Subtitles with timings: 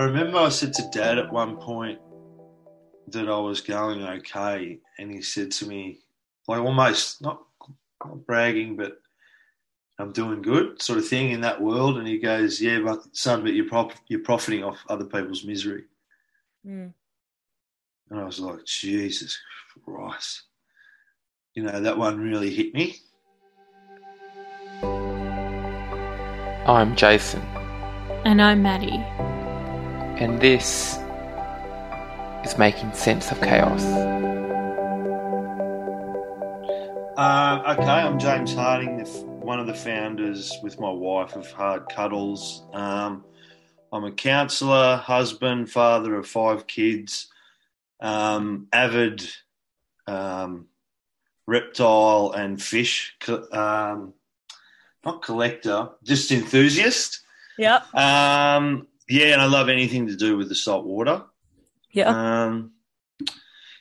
[0.00, 1.98] I remember I said to Dad at one point
[3.08, 5.98] that I was going okay, and he said to me,
[6.48, 7.42] like almost not,
[8.02, 8.98] not bragging, but
[9.98, 11.98] I'm doing good, sort of thing in that world.
[11.98, 15.84] And he goes, "Yeah, but son, but you're prop- you're profiting off other people's misery."
[16.66, 16.94] Mm.
[18.08, 19.38] And I was like, Jesus
[19.84, 20.44] Christ,
[21.52, 22.96] you know that one really hit me.
[26.66, 27.42] I'm Jason,
[28.24, 29.04] And I'm Maddie.
[30.20, 30.98] And this
[32.44, 33.82] is Making Sense of Chaos.
[37.16, 39.00] Uh, okay, I'm James Harding,
[39.40, 42.64] one of the founders with my wife of Hard Cuddles.
[42.74, 43.24] Um,
[43.90, 47.28] I'm a counsellor, husband, father of five kids,
[48.00, 49.26] um, avid
[50.06, 50.66] um,
[51.46, 53.16] reptile and fish,
[53.52, 54.12] um,
[55.02, 57.20] not collector, just enthusiast.
[57.56, 57.94] Yep.
[57.94, 61.24] Um, yeah, and I love anything to do with the salt water.
[61.90, 62.08] Yeah.
[62.44, 62.72] Um,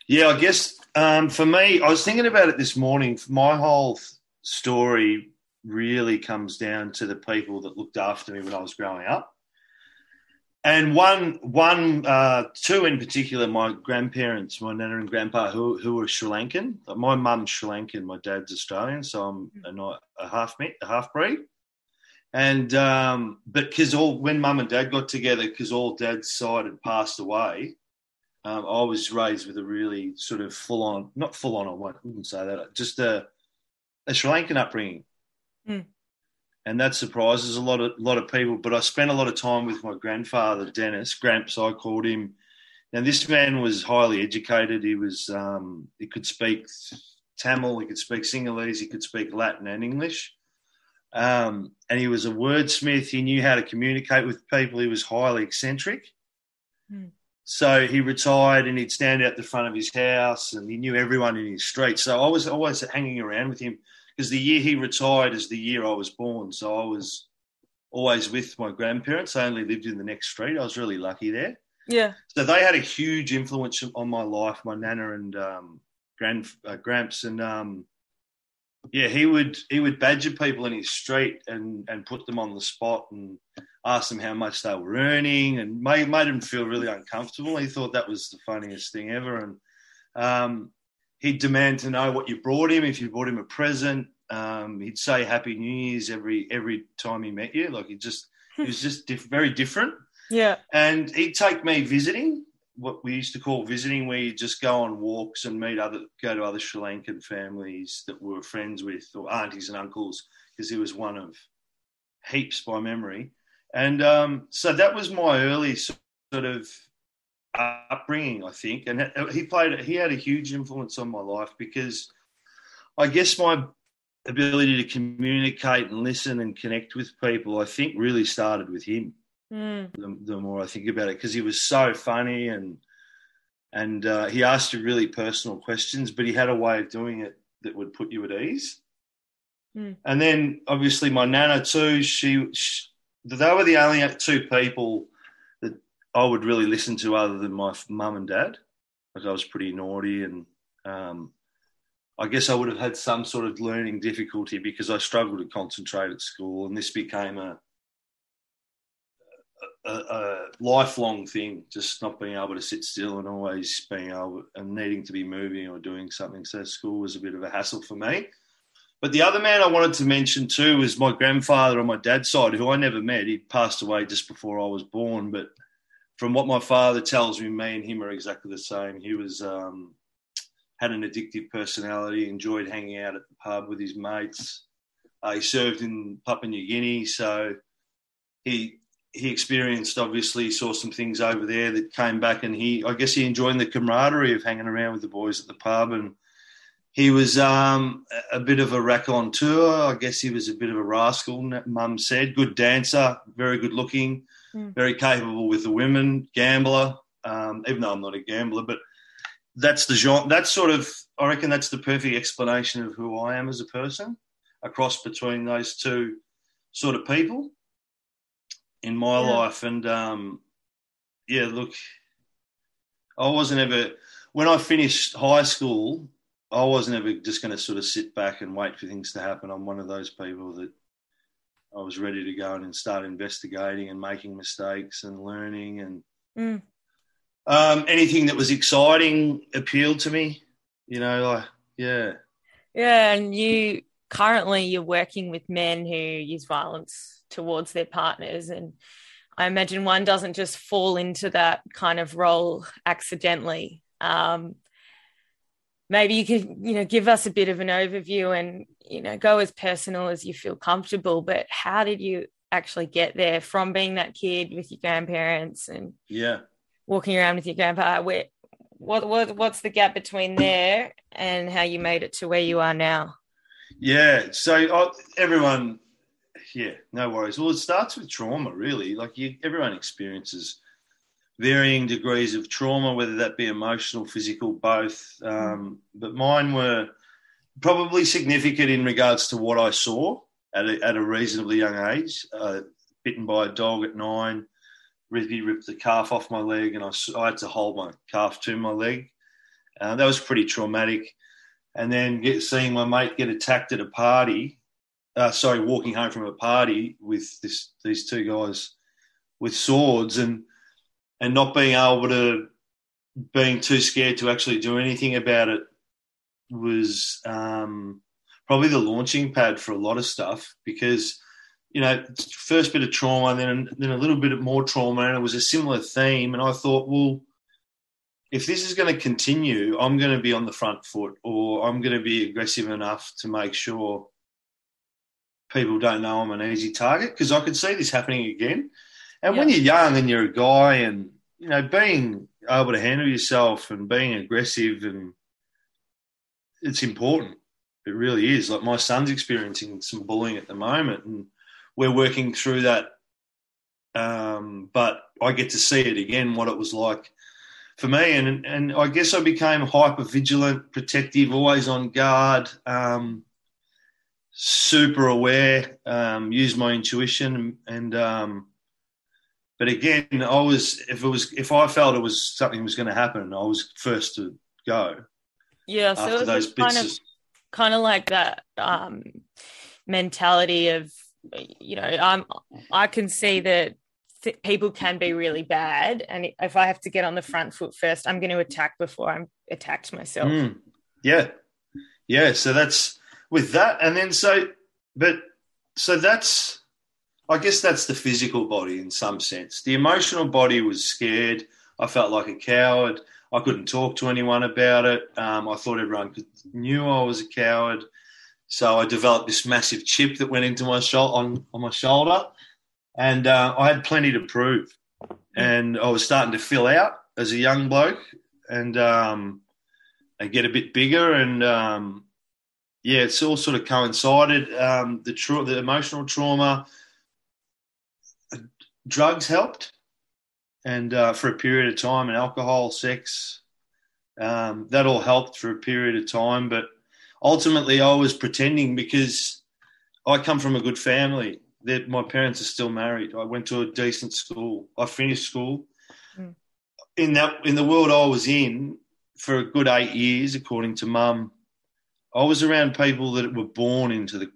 [0.07, 3.19] yeah, I guess um, for me, I was thinking about it this morning.
[3.29, 3.99] My whole
[4.41, 5.29] story
[5.63, 9.31] really comes down to the people that looked after me when I was growing up.
[10.63, 15.95] And one, one, uh, two in particular, my grandparents, my nana and grandpa, who who
[15.95, 16.75] were Sri Lankan.
[16.97, 21.39] My mum's Sri Lankan, my dad's Australian, so I'm a, a half a half breed.
[22.33, 26.65] And um, but because all when mum and dad got together, because all dad's side
[26.65, 27.75] had passed away,
[28.45, 31.71] um, I was raised with a really sort of full on, not full on, I
[31.71, 33.27] wouldn't say that, just a,
[34.07, 35.03] a Sri Lankan upbringing.
[35.67, 35.85] Mm.
[36.65, 38.57] And that surprises a lot of lot of people.
[38.57, 41.57] But I spent a lot of time with my grandfather, Dennis Gramps.
[41.57, 42.35] I called him.
[42.93, 44.83] Now this man was highly educated.
[44.83, 46.67] He was um, he could speak
[47.39, 50.35] Tamil, he could speak Sinhalese, he could speak Latin and English.
[51.13, 53.07] Um, and he was a wordsmith.
[53.07, 54.79] He knew how to communicate with people.
[54.79, 56.07] He was highly eccentric.
[56.91, 57.11] Mm.
[57.43, 60.95] So he retired and he'd stand out the front of his house and he knew
[60.95, 61.97] everyone in his street.
[61.97, 63.79] So I was always hanging around with him
[64.15, 66.51] because the year he retired is the year I was born.
[66.51, 67.27] So I was
[67.89, 69.35] always with my grandparents.
[69.35, 70.59] I only lived in the next street.
[70.59, 71.59] I was really lucky there.
[71.87, 72.13] Yeah.
[72.27, 75.79] So they had a huge influence on my life, my nana and um,
[76.19, 77.85] grand uh, gramps, and um,
[78.91, 82.53] yeah, he would he would badger people in his street and and put them on
[82.55, 83.37] the spot and
[83.85, 87.57] ask them how much they were earning and made made them feel really uncomfortable.
[87.57, 89.55] He thought that was the funniest thing ever, and
[90.15, 90.71] um,
[91.19, 92.83] he'd demand to know what you brought him.
[92.83, 97.23] If you brought him a present, um, he'd say Happy New Year's every every time
[97.23, 97.67] he met you.
[97.69, 99.93] Like he just he was just diff- very different
[100.29, 100.57] Yeah.
[100.73, 102.43] and he'd take me visiting
[102.79, 106.01] what we used to call visiting where you just go on walks and meet other
[106.21, 110.27] go to other sri lankan families that we were friends with or aunties and uncles
[110.55, 111.35] because he was one of
[112.27, 113.31] heaps by memory.
[113.73, 116.67] And um, so that was my early sort of
[117.55, 118.87] upbringing i think.
[118.87, 122.09] And he played he had a huge influence on my life because
[122.97, 123.63] i guess my
[124.27, 129.13] ability to communicate and listen and connect with people i think really started with him
[129.51, 129.91] Mm.
[129.93, 132.77] the, the more I think about it because he was so funny and
[133.73, 137.21] and uh, he asked you really personal questions, but he had a way of doing
[137.21, 138.81] it that would put you at ease.
[139.77, 139.95] Mm.
[140.05, 142.01] And then obviously my nana too.
[142.01, 142.87] She, she
[143.25, 145.05] they were the only two people
[145.61, 145.73] that
[146.15, 148.57] I would really listen to other than my mum and dad.
[149.15, 150.45] Like I was pretty naughty and.
[150.85, 151.31] Um,
[152.19, 155.45] I guess I would have had some sort of learning difficulty because I struggled to
[155.45, 157.59] concentrate at school, and this became a
[159.85, 164.43] a, a lifelong thing, just not being able to sit still and always being able
[164.55, 166.45] and needing to be moving or doing something.
[166.45, 168.27] So school was a bit of a hassle for me.
[169.01, 172.29] But the other man I wanted to mention too was my grandfather on my dad's
[172.29, 173.27] side, who I never met.
[173.27, 175.31] He passed away just before I was born.
[175.31, 175.47] But
[176.17, 178.99] from what my father tells me, me and him are exactly the same.
[178.99, 179.95] He was um,
[180.77, 184.65] had an addictive personality, enjoyed hanging out at the pub with his mates.
[185.23, 187.55] Uh, he served in Papua New Guinea, so
[188.43, 188.78] he
[189.19, 193.13] he experienced obviously saw some things over there that came back and he I guess
[193.13, 196.15] he enjoyed the camaraderie of hanging around with the boys at the pub and
[196.91, 199.69] he was um, a bit of a raconteur.
[199.85, 201.43] I guess he was a bit of a rascal.
[201.67, 204.23] Mum said, good dancer, very good looking,
[204.55, 204.73] Mm.
[204.73, 206.95] very capable with the women, gambler.
[207.23, 208.79] Um, even though I'm not a gambler, but
[209.55, 210.27] that's the genre.
[210.27, 213.65] That's sort of I reckon that's the perfect explanation of who I am as a
[213.65, 214.17] person.
[214.63, 216.17] A cross between those two
[216.71, 217.51] sort of people
[218.83, 219.27] in my Yeah.
[219.27, 219.63] life.
[219.63, 220.39] And um,
[221.27, 221.73] yeah, look,
[223.17, 223.91] I wasn't ever,
[224.31, 226.07] when I finished high school,
[226.51, 229.19] I wasn't ever just going to sort of sit back and wait for things to
[229.19, 229.51] happen.
[229.51, 230.71] I'm one of those people that
[231.77, 236.03] I was ready to go and start investigating and making mistakes and learning and
[236.37, 236.61] Mm.
[237.47, 240.43] um, anything that was exciting appealed to me.
[240.87, 241.45] You know, like
[241.77, 242.13] yeah,
[242.73, 248.73] Yeah, and you currently you're working with men who use violence towards their partners and
[249.39, 253.81] I imagine one doesn't just fall into that kind of role accidentally.
[254.01, 254.55] Um,
[255.89, 259.17] maybe you could, you know, give us a bit of an overview and, you know,
[259.17, 261.21] go as personal as you feel comfortable.
[261.21, 265.93] But how did you actually get there from being that kid with your grandparents and
[266.09, 266.39] yeah.
[266.85, 268.01] walking around with your grandpa?
[268.01, 268.25] Where,
[268.71, 272.59] what, what, what's the gap between there and how you made it to where you
[272.59, 273.15] are now?
[273.79, 274.27] Yeah.
[274.31, 275.79] So I, everyone,
[276.53, 277.39] yeah, no worries.
[277.39, 278.95] Well, it starts with trauma, really.
[278.95, 280.59] Like you, everyone experiences
[281.39, 285.15] varying degrees of trauma, whether that be emotional, physical, both.
[285.23, 286.89] Um, but mine were
[287.61, 290.19] probably significant in regards to what I saw
[290.53, 292.27] at a, at a reasonably young age.
[292.33, 292.61] Uh,
[293.03, 294.45] bitten by a dog at nine,
[295.13, 298.57] Risby ripped the calf off my leg, and I had to hold my calf to
[298.57, 299.09] my leg.
[299.79, 301.15] Uh, that was pretty traumatic.
[301.79, 304.59] And then get, seeing my mate get attacked at a party,
[305.15, 308.75] uh, sorry, walking home from a party with this, these two guys
[309.39, 310.43] with swords, and
[311.21, 312.47] and not being able to,
[313.33, 315.61] being too scared to actually do anything about it,
[316.51, 318.01] was um,
[318.45, 321.17] probably the launching pad for a lot of stuff because
[321.71, 322.03] you know
[322.33, 325.39] first bit of trauma, then then a little bit more trauma, and it was a
[325.39, 327.21] similar theme, and I thought, well
[328.31, 331.67] if this is going to continue, I'm going to be on the front foot or
[331.67, 334.07] I'm going to be aggressive enough to make sure
[335.51, 338.69] people don't know I'm an easy target because I could see this happening again.
[339.23, 341.09] And when you're young and you're a guy and,
[341.39, 345.13] you know, being able to handle yourself and being aggressive and
[346.61, 347.37] it's important.
[347.85, 348.49] It really is.
[348.49, 351.25] Like my son's experiencing some bullying at the moment and
[351.75, 352.89] we're working through that.
[353.95, 357.11] Um, but I get to see it again, what it was like
[357.79, 363.23] for me, and and I guess I became hyper vigilant, protective, always on guard, um,
[364.31, 368.47] super aware, um, use my intuition, and, and um,
[369.57, 372.87] but again, I was if it was if I felt it was something was going
[372.87, 374.35] to happen, I was first to
[374.67, 375.03] go
[375.67, 376.99] Yeah, so it was kind of of-
[377.51, 379.03] kind of like that um,
[379.87, 380.93] mentality of
[381.59, 382.25] you know I'm
[382.71, 383.75] I can see that
[384.23, 387.53] th- people can be really bad, and if I have to get on the front
[387.53, 390.29] foot first, I'm going to attack before I'm attacked myself.
[390.29, 390.57] Mm.
[391.03, 391.29] Yeah,
[392.07, 392.33] yeah.
[392.33, 392.99] So that's
[393.29, 394.47] with that, and then so,
[394.95, 395.21] but
[395.77, 396.59] so that's,
[397.29, 399.61] I guess that's the physical body in some sense.
[399.63, 401.45] The emotional body was scared.
[401.79, 403.01] I felt like a coward.
[403.31, 405.03] I couldn't talk to anyone about it.
[405.15, 406.15] Um, I thought everyone
[406.51, 407.83] knew I was a coward.
[408.47, 412.25] So I developed this massive chip that went into my shou- on on my shoulder,
[412.99, 414.75] and uh, I had plenty to prove.
[415.35, 418.03] And I was starting to fill out as a young bloke,
[418.49, 419.41] and um,
[420.19, 421.13] and get a bit bigger.
[421.13, 422.03] And um,
[422.83, 424.53] yeah, it's all sort of coincided.
[424.53, 426.65] Um, the tra- the emotional trauma,
[428.85, 429.71] drugs helped,
[430.65, 433.41] and uh, for a period of time, and alcohol, sex,
[434.19, 436.49] um, that all helped for a period of time.
[436.49, 436.65] But
[437.23, 439.41] ultimately, I was pretending because
[440.05, 441.39] I come from a good family.
[441.63, 443.13] That my parents are still married.
[443.13, 444.69] I went to a decent school.
[444.77, 445.65] I finished school.
[446.17, 446.35] Mm.
[446.95, 448.77] In that, in the world I was in,
[449.17, 451.31] for a good eight years, according to mum,
[452.15, 454.31] I was around people that were born into the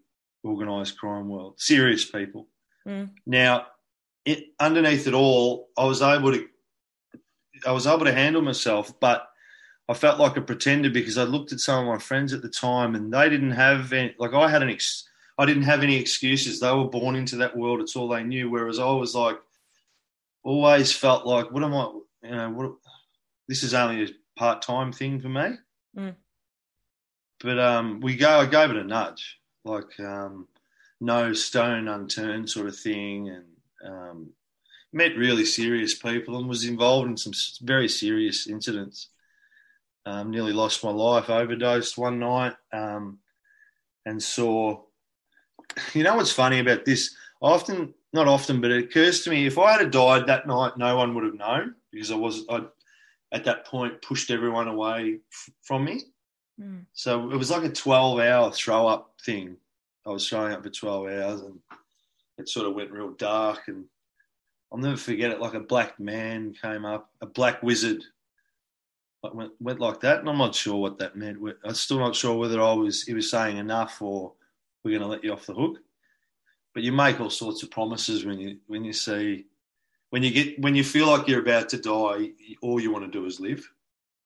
[0.46, 2.48] organised crime world, serious people.
[2.86, 3.12] Mm.
[3.26, 3.68] Now,
[4.26, 6.46] it, underneath it all, I was able to,
[7.66, 9.28] I was able to handle myself, but
[9.90, 12.50] I felt like a pretender because I looked at some of my friends at the
[12.50, 15.96] time and they didn't have any, like I had an ex, I didn't have any
[15.96, 16.60] excuses.
[16.60, 18.50] They were born into that world; it's all they knew.
[18.50, 19.38] Whereas I was like,
[20.44, 21.92] always felt like, what am I?
[22.24, 22.72] You know, what?
[23.48, 25.58] This is only a part time thing for me.
[25.98, 26.16] Mm.
[27.42, 28.40] But um, we go.
[28.40, 30.48] I gave it a nudge, like um,
[31.02, 33.46] no stone unturned sort of thing, and
[33.86, 34.30] um,
[34.94, 39.10] met really serious people and was involved in some very serious incidents.
[40.06, 43.20] Um, nearly lost my life, overdosed one night, um,
[44.06, 44.82] and saw.
[45.94, 47.16] You know what's funny about this?
[47.42, 50.96] Often, not often, but it occurs to me if I had died that night, no
[50.98, 52.64] one would have known because I was I
[53.32, 56.02] at that point pushed everyone away f- from me.
[56.62, 56.86] Mm.
[56.94, 59.58] So it was like a 12 hour throw up thing.
[60.06, 61.60] I was throwing up for 12 hours and
[62.38, 63.68] it sort of went real dark.
[63.68, 63.86] And
[64.72, 65.40] I'll never forget it.
[65.40, 68.04] Like a black man came up, a black wizard
[69.24, 70.20] went, went like that.
[70.20, 71.40] And I'm not sure what that meant.
[71.64, 74.34] I'm still not sure whether I was, he was saying enough or
[74.84, 75.80] we're going to let you off the hook.
[76.74, 79.46] but you make all sorts of promises when you when you see
[80.10, 83.12] when you get when you feel like you're about to die, all you want to
[83.12, 83.68] do is live.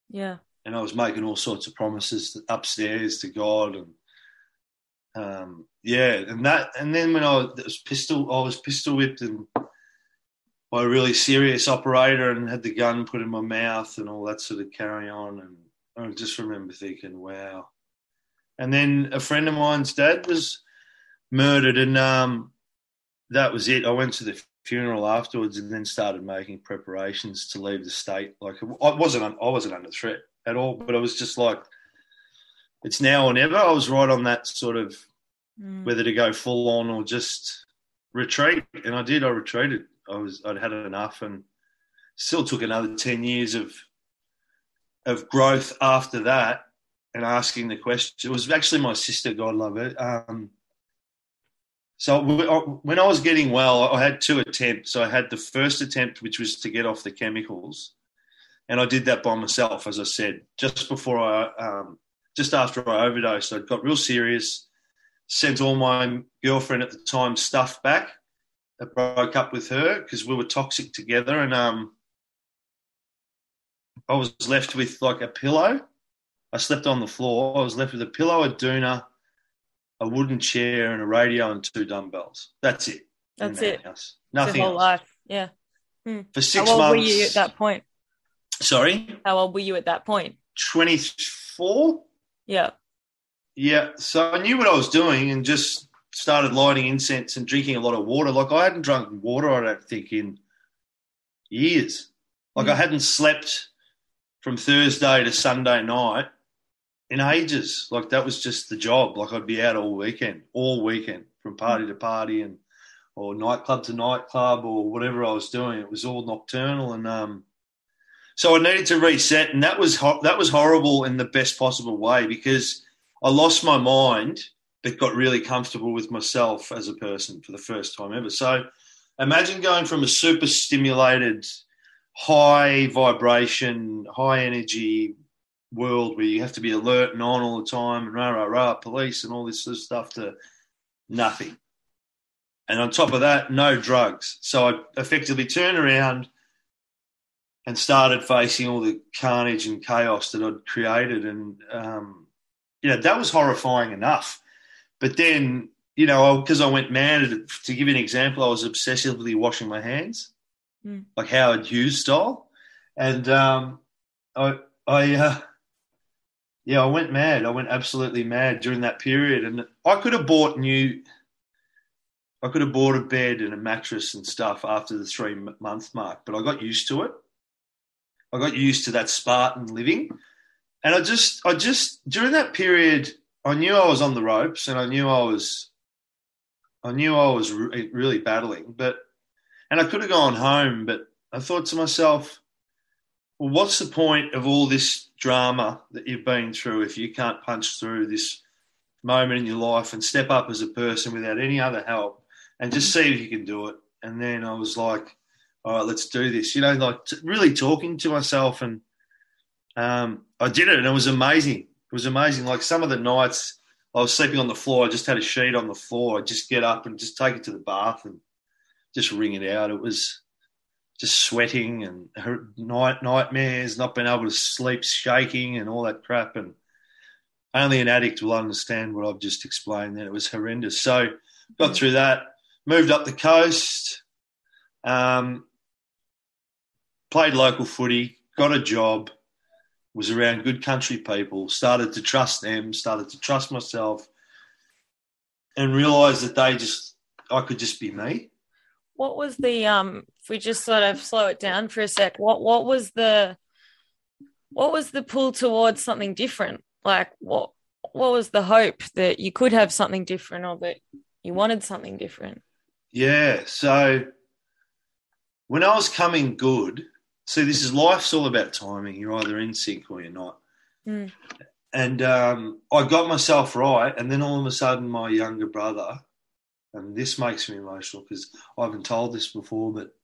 [0.09, 0.37] Yeah.
[0.65, 3.93] And I was making all sorts of promises upstairs to God, and
[5.15, 9.47] um, yeah, and that, and then when I was pistol, I was pistol whipped and
[10.69, 14.25] by a really serious operator, and had the gun put in my mouth and all
[14.25, 15.55] that sort of carry on, and
[15.97, 17.69] I just remember thinking, wow.
[18.59, 20.59] And then a friend of mine's dad was
[21.31, 22.51] murdered, and um,
[23.29, 23.85] that was it.
[23.85, 28.35] I went to the funeral afterwards, and then started making preparations to leave the state.
[28.41, 31.61] Like I wasn't, I wasn't under threat at all, but I was just like,
[32.83, 33.57] it's now or never.
[33.57, 34.95] I was right on that sort of
[35.61, 35.85] mm.
[35.85, 37.65] whether to go full on or just
[38.13, 39.23] retreat, and I did.
[39.23, 39.85] I retreated.
[40.09, 41.43] I was, I'd had enough, and
[42.15, 43.73] still took another ten years of
[45.05, 46.66] of growth after that
[47.17, 48.29] and asking the question.
[48.29, 49.93] It was actually my sister, God love her.
[49.97, 50.51] Um,
[51.97, 52.21] so
[52.83, 54.95] when I was getting well, I had two attempts.
[54.95, 57.95] I had the first attempt, which was to get off the chemicals,
[58.69, 61.97] and I did that by myself, as I said, just before I, um,
[62.35, 63.51] just after I overdosed.
[63.51, 64.67] I got real serious,
[65.25, 68.11] sent all my girlfriend at the time stuff back.
[68.79, 71.93] I broke up with her because we were toxic together, and um,
[74.07, 75.81] I was left with like a pillow.
[76.53, 77.57] I slept on the floor.
[77.57, 79.03] I was left with a pillow, a doona,
[79.99, 82.53] a wooden chair and a radio and two dumbbells.
[82.61, 83.01] That's it.
[83.37, 83.83] That's it.
[83.83, 84.15] House.
[84.33, 84.79] Nothing whole else.
[84.79, 85.17] life.
[85.27, 85.49] Yeah.
[86.05, 86.21] Hmm.
[86.33, 86.91] For six How old months.
[86.91, 87.83] were you at that point?
[88.61, 89.19] Sorry.
[89.25, 90.37] How old were you at that point?
[90.71, 92.03] Twenty four.
[92.45, 92.71] Yeah.
[93.55, 93.91] Yeah.
[93.97, 97.79] So I knew what I was doing and just started lighting incense and drinking a
[97.79, 98.31] lot of water.
[98.31, 100.39] Like I hadn't drunk water, I don't think, in
[101.49, 102.11] years.
[102.55, 102.71] Like mm.
[102.71, 103.67] I hadn't slept
[104.41, 106.27] from Thursday to Sunday night
[107.09, 107.87] in ages.
[107.91, 109.17] Like that was just the job.
[109.17, 112.57] Like I'd be out all weekend, all weekend, from party to party and
[113.15, 115.79] or nightclub to nightclub or whatever I was doing.
[115.79, 117.43] It was all nocturnal, and um,
[118.35, 121.57] so I needed to reset, and that was ho- that was horrible in the best
[121.57, 122.83] possible way because
[123.23, 124.41] I lost my mind,
[124.83, 128.29] but got really comfortable with myself as a person for the first time ever.
[128.29, 128.65] So
[129.19, 131.45] imagine going from a super stimulated,
[132.15, 135.15] high vibration, high energy
[135.73, 138.45] world where you have to be alert and on all the time and rah rah
[138.45, 140.35] rah police and all this sort of stuff to
[141.09, 141.57] nothing.
[142.69, 144.37] And on top of that, no drugs.
[144.41, 146.27] So I effectively turned around
[147.65, 151.25] and started facing all the carnage and chaos that I'd created.
[151.25, 152.27] And, um,
[152.81, 154.41] you know, that was horrifying enough.
[154.99, 157.29] But then, you know, because I went mad,
[157.65, 160.31] to give you an example, I was obsessively washing my hands,
[160.85, 161.05] mm.
[161.15, 162.49] like Howard Hughes style.
[162.95, 163.79] And um,
[164.35, 165.37] I, I, uh,
[166.67, 167.45] yeah, I went mad.
[167.45, 171.01] I went absolutely mad during that period, and I could have bought new.
[172.43, 175.95] I could have bought a bed and a mattress and stuff after the three month
[175.95, 177.11] mark, but I got used to it.
[178.33, 180.09] I got used to that Spartan living,
[180.83, 183.13] and I just, I just during that period,
[183.45, 185.69] I knew I was on the ropes, and I knew I was,
[186.83, 188.97] I knew I was re- really battling, but,
[189.71, 192.41] and I could have gone home, but I thought to myself,
[193.39, 197.41] well, what's the point of all this drama that you've been through if you can't
[197.43, 198.41] punch through this
[199.03, 202.23] moment in your life and step up as a person without any other help
[202.59, 203.75] and just see if you can do it?
[204.03, 205.15] And then I was like,
[205.67, 206.55] all right, let's do this.
[206.55, 208.81] You know, like t- really talking to myself, and
[209.75, 211.59] um, I did it, and it was amazing.
[211.59, 212.45] It was amazing.
[212.45, 213.59] Like some of the nights
[213.93, 216.19] I was sleeping on the floor, I just had a sheet on the floor.
[216.19, 218.19] I'd just get up and just take it to the bath and
[218.93, 219.71] just wring it out.
[219.71, 220.21] It was
[220.99, 222.09] just sweating and
[222.57, 226.35] night nightmares, not being able to sleep, shaking, and all that crap.
[226.35, 226.55] And
[227.53, 229.97] only an addict will understand what I've just explained.
[229.97, 230.81] That it was horrendous.
[230.81, 231.09] So
[231.59, 232.23] got through that,
[232.65, 234.01] moved up the coast,
[234.83, 235.45] um,
[237.11, 239.11] played local footy, got a job,
[239.93, 244.07] was around good country people, started to trust them, started to trust myself,
[245.55, 246.95] and realised that they just
[247.29, 248.31] I could just be me
[248.97, 252.19] what was the um if we just sort of slow it down for a sec
[252.19, 253.37] what what was the
[254.49, 256.63] what was the pull towards something different?
[256.83, 257.51] Like what
[257.93, 260.77] what was the hope that you could have something different or that
[261.23, 262.41] you wanted something different?
[262.91, 264.05] Yeah so
[265.47, 266.83] when i was coming good
[267.25, 268.95] see this is life's all about timing.
[268.95, 270.39] You're either in sync or you're not.
[270.85, 271.11] Mm.
[271.73, 275.99] and um, i got myself right and then all of a sudden my younger brother
[276.73, 279.96] and this makes me emotional because I haven't told this before, but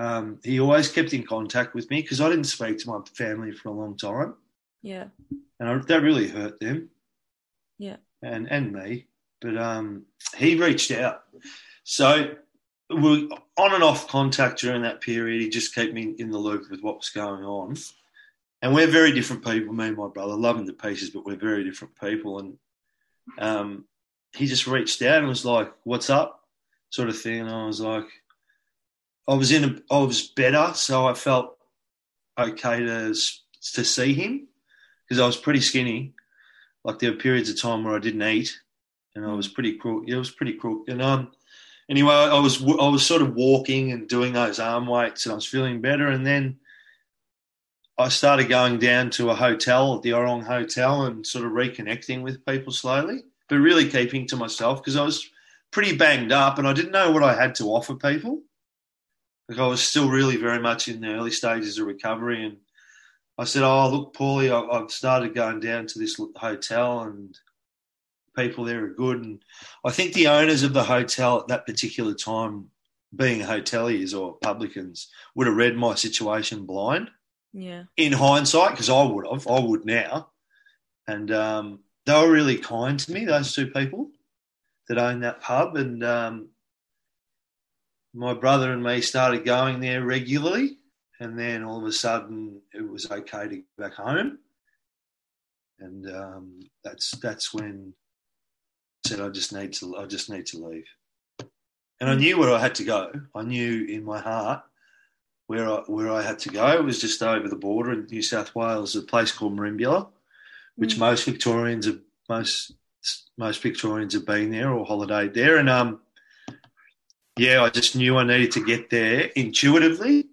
[0.00, 3.52] um, he always kept in contact with me because I didn't speak to my family
[3.52, 4.34] for a long time.
[4.82, 5.08] Yeah.
[5.58, 6.88] And I, that really hurt them.
[7.78, 7.96] Yeah.
[8.22, 9.06] And and me.
[9.42, 11.24] but um, he reached out.
[11.84, 12.34] So
[12.88, 15.42] we were on and off contact during that period.
[15.42, 17.76] He just kept me in the loop with what was going on.
[18.62, 20.34] And we're very different people, me and my brother.
[20.34, 22.38] Love him to pieces, but we're very different people.
[22.38, 22.58] And
[23.38, 23.84] um,
[24.34, 26.40] he just reached out and was like, "What's up?"
[26.90, 27.40] sort of thing.
[27.40, 28.06] And I was like,
[29.28, 31.56] I was in, a, I was better, so I felt
[32.38, 33.14] okay to
[33.74, 34.48] to see him
[35.04, 36.14] because I was pretty skinny.
[36.84, 38.58] Like there were periods of time where I didn't eat,
[39.14, 40.04] and I was pretty crook.
[40.06, 40.88] It was pretty crook.
[40.88, 41.32] And um,
[41.88, 45.36] anyway, I was I was sort of walking and doing those arm weights, and I
[45.36, 46.08] was feeling better.
[46.08, 46.58] And then
[47.98, 52.46] I started going down to a hotel the Orong Hotel and sort of reconnecting with
[52.46, 55.28] people slowly, but really keeping to myself because I was
[55.70, 58.40] pretty banged up and I didn't know what I had to offer people.
[59.50, 62.58] Like I was still really very much in the early stages of recovery, and
[63.36, 67.36] I said, "Oh, look, Paulie, I've started going down to this hotel, and
[68.36, 69.44] people there are good." And
[69.84, 72.70] I think the owners of the hotel at that particular time,
[73.16, 77.10] being hoteliers or publicans, would have read my situation blind.
[77.52, 77.84] Yeah.
[77.96, 80.30] In hindsight, because I would have, I would now,
[81.08, 83.24] and um, they were really kind to me.
[83.24, 84.12] Those two people
[84.86, 86.50] that own that pub, and um,
[88.12, 90.78] my brother and me started going there regularly,
[91.20, 94.38] and then all of a sudden it was okay to go back home,
[95.78, 97.94] and um, that's that's when
[99.04, 100.86] I said I just need to I just need to leave,
[102.00, 103.12] and I knew where I had to go.
[103.34, 104.62] I knew in my heart
[105.46, 106.68] where I where I had to go.
[106.68, 110.08] It was just over the border in New South Wales, a place called Merimbula,
[110.76, 110.98] which mm.
[110.98, 112.72] most Victorians have most
[113.38, 116.00] most Victorians have been there or holidayed there, and um
[117.40, 120.28] yeah, I just knew I needed to get there intuitively.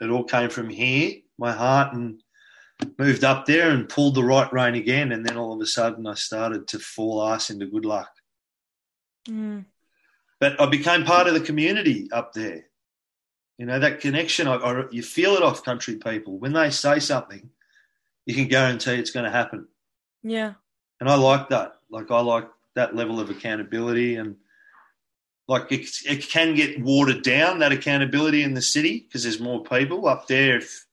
[0.00, 2.22] It all came from here, my heart, and
[2.96, 5.10] moved up there and pulled the right rein again.
[5.10, 8.08] And then all of a sudden, I started to fall ass into good luck.
[9.28, 9.64] Mm.
[10.38, 12.66] But I became part of the community up there.
[13.58, 16.38] You know, that connection, I, I, you feel it off country people.
[16.38, 17.50] When they say something,
[18.26, 19.66] you can guarantee it's going to happen.
[20.22, 20.54] Yeah.
[21.00, 21.74] And I like that.
[21.90, 24.36] Like, I like that level of accountability and
[25.46, 29.62] like it, it can get watered down that accountability in the city because there's more
[29.62, 30.56] people up there.
[30.58, 30.86] If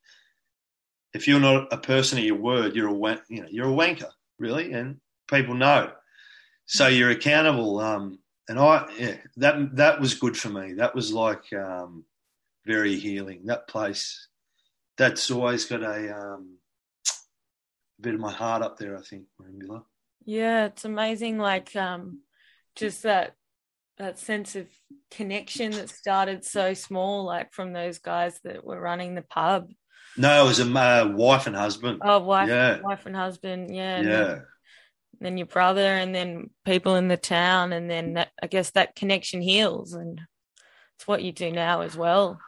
[1.14, 4.10] if you're not a person of your word, you're a you know you're a wanker
[4.38, 5.90] really, and people know.
[6.66, 7.80] So you're accountable.
[7.80, 10.74] Um, and I yeah, that that was good for me.
[10.74, 12.04] That was like um,
[12.66, 13.46] very healing.
[13.46, 14.28] That place
[14.98, 16.58] that's always got a, um,
[18.00, 18.98] bit of my heart up there.
[18.98, 19.84] I think Merimbula.
[20.24, 21.38] Yeah, it's amazing.
[21.38, 22.20] Like um,
[22.74, 23.36] just that
[23.98, 24.66] that sense of
[25.10, 29.68] connection that started so small, like from those guys that were running the pub?
[30.16, 32.00] No, it was a uh, wife and husband.
[32.04, 32.80] Oh, wife, yeah.
[32.80, 34.00] wife and husband, yeah.
[34.00, 34.24] Yeah.
[34.24, 34.42] Then,
[35.20, 38.96] then, your brother, and then people in the town, and then that, I guess that
[38.96, 40.20] connection heals, and
[40.96, 42.38] it's what you do now as well.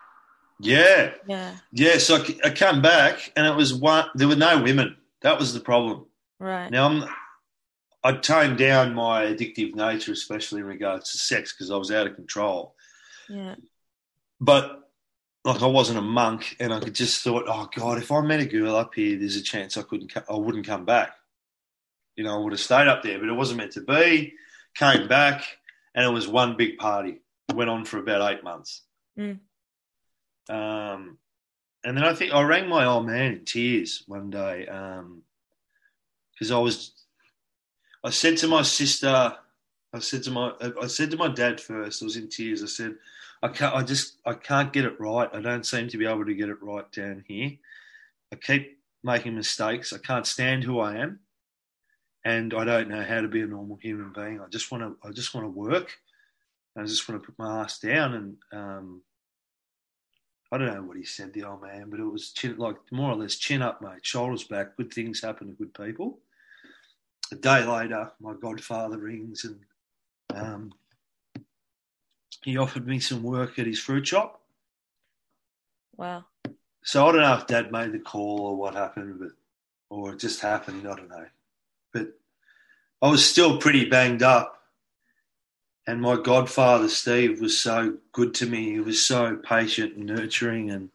[0.61, 1.98] Yeah, yeah, yeah.
[1.98, 4.07] So I, I come back, and it was one.
[4.14, 4.96] There were no women.
[5.22, 6.07] That was the problem.
[6.38, 7.09] Right now, I'm
[8.04, 12.06] I toned down my addictive nature, especially in regards to sex, because I was out
[12.06, 12.74] of control.
[13.30, 13.54] Yeah.
[14.40, 14.90] But
[15.42, 18.40] like I wasn't a monk, and I could just thought, oh God, if I met
[18.40, 21.14] a girl up here, there's a chance I couldn't, I wouldn't come back.
[22.16, 24.34] You know, I would have stayed up there, but it wasn't meant to be.
[24.74, 25.42] Came back,
[25.94, 27.20] and it was one big party.
[27.48, 28.82] It went on for about eight months.
[29.18, 29.38] Mm.
[30.50, 31.18] Um,
[31.84, 36.56] and then I think I rang my old man in tears one day because um,
[36.56, 36.92] I was
[38.04, 39.34] I said to my sister,
[39.94, 42.02] I said to my, I said to my dad first.
[42.02, 42.62] I was in tears.
[42.62, 42.96] I said,
[43.42, 45.30] I can't, I just, I can't get it right.
[45.32, 47.52] I don't seem to be able to get it right down here.
[48.30, 49.94] I keep making mistakes.
[49.94, 51.20] I can't stand who I am,
[52.26, 54.38] and I don't know how to be a normal human being.
[54.38, 55.98] I just want to, I just want to work.
[56.76, 58.36] I just want to put my ass down and.
[58.52, 59.02] Um,
[60.52, 63.10] I don't know what he said, the old man, but it was chin, like more
[63.10, 64.76] or less chin up, mate, shoulders back.
[64.76, 66.20] Good things happen to good people
[67.35, 69.59] a day later, my godfather rings and
[70.35, 70.73] um,
[72.44, 74.40] he offered me some work at his fruit shop.
[75.97, 76.25] Wow.
[76.83, 79.31] So I don't know if Dad made the call or what happened, but
[79.90, 80.87] or it just happened.
[80.87, 81.27] I don't know.
[81.92, 82.09] But
[83.01, 84.61] I was still pretty banged up.
[85.87, 88.73] And my godfather, Steve, was so good to me.
[88.73, 90.70] He was so patient and nurturing.
[90.70, 90.90] And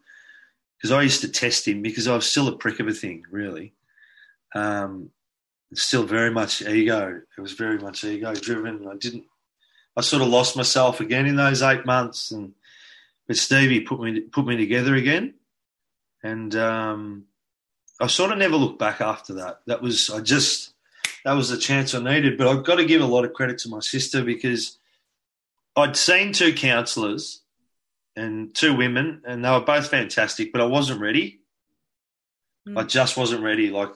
[0.78, 3.24] because I used to test him because I was still a prick of a thing,
[3.32, 3.74] really.
[4.56, 5.12] Um,
[5.74, 7.22] still very much ego.
[7.38, 8.88] It was very much ego driven.
[8.88, 9.26] I didn't.
[9.96, 12.54] I sort of lost myself again in those eight months, and
[13.28, 15.36] but Stevie put me put me together again,
[16.24, 17.26] and um,
[18.00, 19.62] I sort of never looked back after that.
[19.68, 20.74] That was I just
[21.26, 22.38] that was the chance I needed.
[22.38, 24.78] But I've got to give a lot of credit to my sister because
[25.76, 27.42] I'd seen two counsellors
[28.16, 31.40] and two women, and they were both fantastic, but I wasn't ready.
[32.68, 32.80] Mm.
[32.80, 33.70] I just wasn't ready.
[33.70, 33.92] Like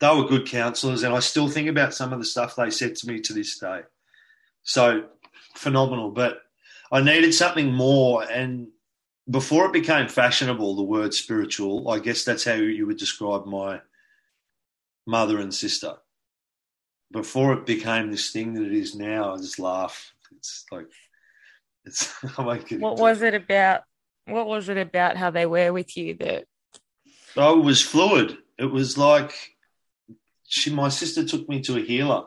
[0.00, 2.96] they were good counsellors, and I still think about some of the stuff they said
[2.96, 3.82] to me to this day.
[4.62, 5.04] So
[5.54, 6.42] phenomenal, but
[6.90, 8.24] I needed something more.
[8.24, 8.68] And
[9.30, 13.80] before it became fashionable, the word spiritual, I guess that's how you would describe my
[15.06, 15.94] mother and sister.
[17.12, 20.12] Before it became this thing that it is now, I just laugh.
[20.36, 20.86] It's like
[21.84, 22.12] it's.
[22.38, 22.80] I it.
[22.80, 23.82] What was it about?
[24.26, 26.46] What was it about how they were with you that?
[27.36, 28.38] Oh, it was fluid.
[28.58, 29.53] It was like
[30.54, 32.24] she, my sister, took me to a healer,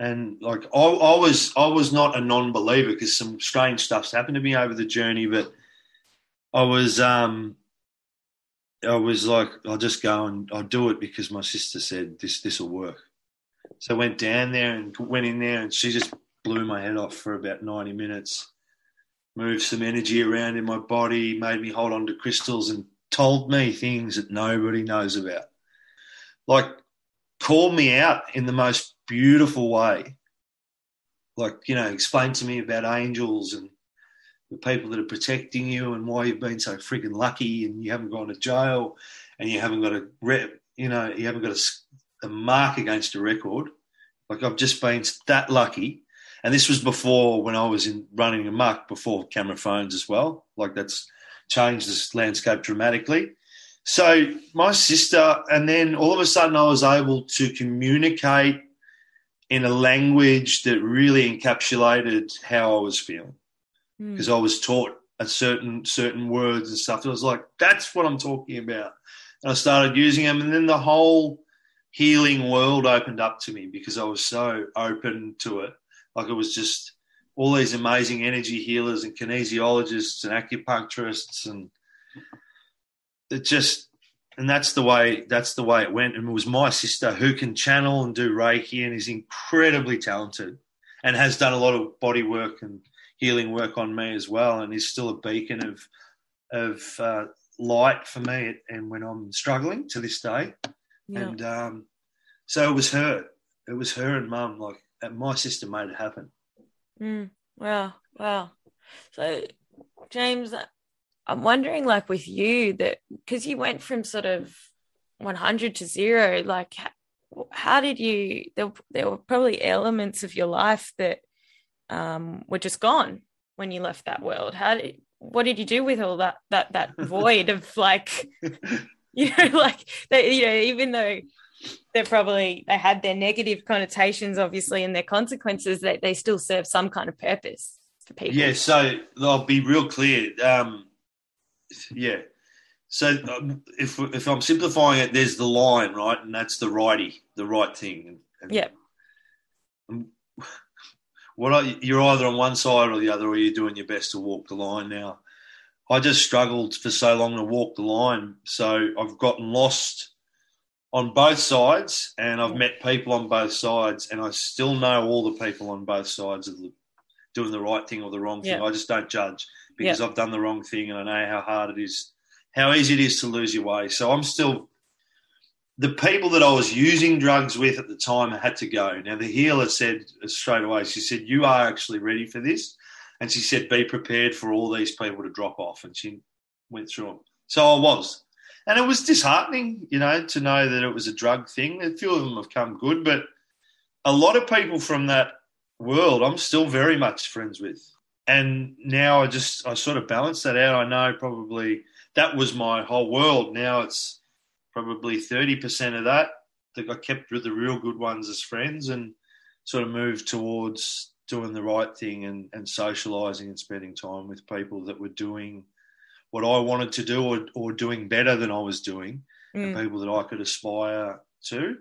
[0.00, 4.36] and like I, I was, I was not a non-believer because some strange stuff's happened
[4.36, 5.52] to me over the journey, but
[6.54, 7.56] I was, um,
[8.82, 12.40] I was like, I'll just go and I'll do it because my sister said this,
[12.40, 13.02] this will work.
[13.80, 16.96] So I went down there and went in there, and she just blew my head
[16.96, 18.50] off for about ninety minutes.
[19.36, 23.50] Moved some energy around in my body, made me hold on to crystals, and told
[23.50, 25.44] me things that nobody knows about.
[26.48, 26.66] Like,
[27.40, 30.16] called me out in the most beautiful way.
[31.36, 33.68] Like, you know, explained to me about angels and
[34.50, 37.92] the people that are protecting you and why you've been so freaking lucky and you
[37.92, 38.96] haven't gone to jail
[39.38, 43.14] and you haven't got a, re- you know, you haven't got a, a mark against
[43.14, 43.68] a record.
[44.28, 46.02] Like, I've just been that lucky.
[46.42, 50.46] And this was before when I was in running amok before camera phones as well.
[50.56, 51.10] Like, that's
[51.50, 53.32] changed this landscape dramatically.
[53.90, 58.60] So my sister, and then all of a sudden I was able to communicate
[59.48, 63.34] in a language that really encapsulated how I was feeling
[64.00, 64.12] Mm.
[64.12, 67.04] because I was taught a certain certain words and stuff.
[67.04, 68.92] I was like, that's what I'm talking about.
[69.42, 71.42] And I started using them, and then the whole
[71.90, 75.72] healing world opened up to me because I was so open to it.
[76.14, 76.92] Like it was just
[77.36, 81.70] all these amazing energy healers and kinesiologists and acupuncturists and
[83.30, 83.88] it just
[84.36, 87.34] and that's the way that's the way it went and it was my sister who
[87.34, 90.58] can channel and do reiki and is incredibly talented
[91.04, 92.80] and has done a lot of body work and
[93.16, 95.88] healing work on me as well and is still a beacon of
[96.52, 97.24] of uh,
[97.58, 100.54] light for me and when i'm struggling to this day
[101.08, 101.20] Yeah.
[101.20, 101.86] and um,
[102.46, 103.26] so it was her
[103.66, 106.30] it was her and mum like my sister made it happen
[107.00, 108.50] Mm, wow, wow.
[109.12, 109.42] So,
[110.10, 110.52] James,
[111.28, 114.54] I'm wondering, like, with you, that because you went from sort of
[115.18, 116.74] 100 to zero, like,
[117.50, 118.44] how, did you?
[118.56, 121.18] There, there were probably elements of your life that
[121.90, 123.20] um, were just gone
[123.56, 124.54] when you left that world.
[124.54, 125.02] How did?
[125.20, 128.28] What did you do with all that that that void of like,
[129.12, 130.32] you know, like that?
[130.32, 131.20] You know, even though
[131.92, 136.66] they're probably they had their negative connotations obviously and their consequences that they still serve
[136.66, 140.30] some kind of purpose for people Yeah, so I'll be real clear.
[140.42, 140.84] Um,
[141.94, 142.22] yeah,
[142.88, 147.22] so um, if if I'm simplifying it, there's the line, right, and that's the righty,
[147.34, 148.20] the right thing.
[148.40, 148.68] And, Yeah.
[149.88, 150.06] and
[151.36, 154.12] what are, you're either on one side or the other, or you're doing your best
[154.12, 154.88] to walk the line.
[154.88, 155.20] Now,
[155.90, 160.10] I just struggled for so long to walk the line, so I've gotten lost
[160.92, 165.30] on both sides, and I've met people on both sides, and I still know all
[165.30, 166.72] the people on both sides of the
[167.34, 168.58] doing the right thing or the wrong thing.
[168.58, 168.64] Yeah.
[168.64, 169.46] I just don't judge
[169.78, 172.12] because I've done the wrong thing, and I know how hard it is,
[172.54, 173.88] how easy it is to lose your way.
[173.88, 174.68] So I'm still
[175.78, 179.00] the people that I was using drugs with at the time had to go.
[179.00, 182.76] Now the healer said straight away, she said, "You are actually ready for this,"
[183.20, 186.20] and she said, "Be prepared for all these people to drop off." And she
[186.68, 187.20] went through them.
[187.46, 188.24] So I was,
[188.66, 191.82] and it was disheartening, you know, to know that it was a drug thing.
[191.82, 193.24] A few of them have come good, but
[194.04, 195.32] a lot of people from that
[195.78, 197.80] world, I'm still very much friends with.
[198.28, 200.74] And now I just I sort of balance that out.
[200.76, 201.82] I know probably
[202.14, 203.54] that was my whole world.
[203.54, 204.20] Now it's
[204.72, 206.28] probably thirty percent of that
[206.76, 209.14] that I kept with the real good ones as friends, and
[209.64, 214.46] sort of moved towards doing the right thing and, and socializing and spending time with
[214.46, 215.64] people that were doing
[216.30, 219.22] what I wanted to do or, or doing better than I was doing,
[219.54, 219.82] and Mm.
[219.82, 221.76] people that I could aspire to.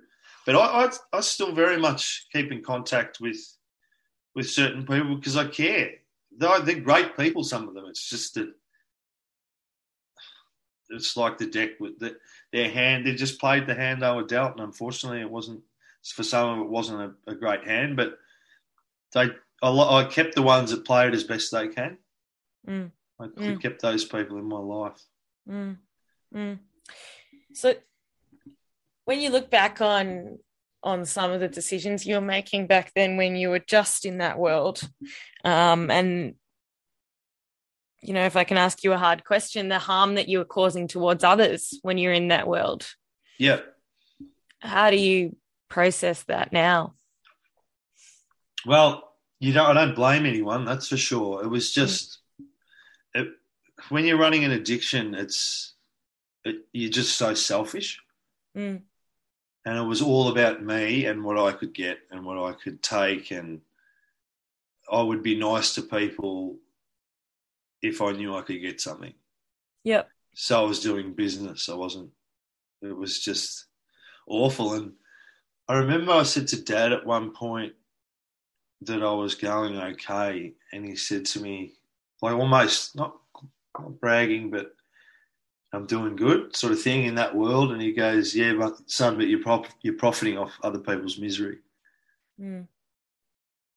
[0.46, 3.38] But I, I, I still very much keep in contact with
[4.36, 5.92] with certain people because I care.
[6.38, 7.86] They're, they're great people, some of them.
[7.88, 8.54] It's just that
[10.90, 12.18] it's like the deck with the,
[12.54, 13.06] their hand.
[13.06, 15.62] They just played the hand they were dealt, and unfortunately, it wasn't
[16.16, 17.98] for some of it wasn't a, a great hand.
[17.98, 18.18] But
[19.14, 19.30] they,
[19.62, 21.98] I, I kept the ones that played as best they can.
[22.68, 22.92] Mm.
[23.20, 23.62] I Mm.
[23.62, 25.02] kept those people in my life.
[25.50, 25.78] Mm.
[26.34, 26.60] Mm.
[27.54, 27.74] So
[29.06, 30.38] when you look back on
[30.84, 34.20] on some of the decisions you were making back then when you were just in
[34.20, 34.82] that world.
[35.44, 36.36] Um, and,
[38.02, 40.46] you know, if I can ask you a hard question, the harm that you were
[40.46, 42.88] causing towards others when you're in that world.
[43.38, 43.60] Yeah.
[44.60, 45.36] How do you
[45.70, 46.94] process that now?
[48.66, 49.04] Well,
[49.40, 49.66] you don't.
[49.66, 50.66] I don't blame anyone.
[50.66, 51.44] That's for sure.
[51.44, 52.20] It was just
[53.14, 53.28] it,
[53.90, 55.76] when you're running an addiction, it's
[56.44, 58.00] it, you're just so selfish,
[58.56, 58.82] Mm.
[59.68, 62.82] And it was all about me and what I could get and what I could
[62.82, 63.60] take, and
[64.90, 66.56] I would be nice to people
[67.82, 69.14] if I knew I could get something.
[69.84, 70.10] Yep.
[70.36, 71.68] So I was doing business.
[71.68, 72.12] I wasn't.
[72.82, 73.66] It was just
[74.26, 74.94] awful, and
[75.68, 77.74] I remember I said to Dad at one point
[78.84, 81.74] that I was going okay, and he said to me,
[82.22, 83.18] like almost not,
[83.78, 84.77] not bragging, but
[85.74, 87.72] I'm doing good, sort of thing in that world.
[87.72, 91.60] And he goes, "Yeah, but son, but you're prof- you're profiting off other people's misery."
[92.40, 92.68] Mm.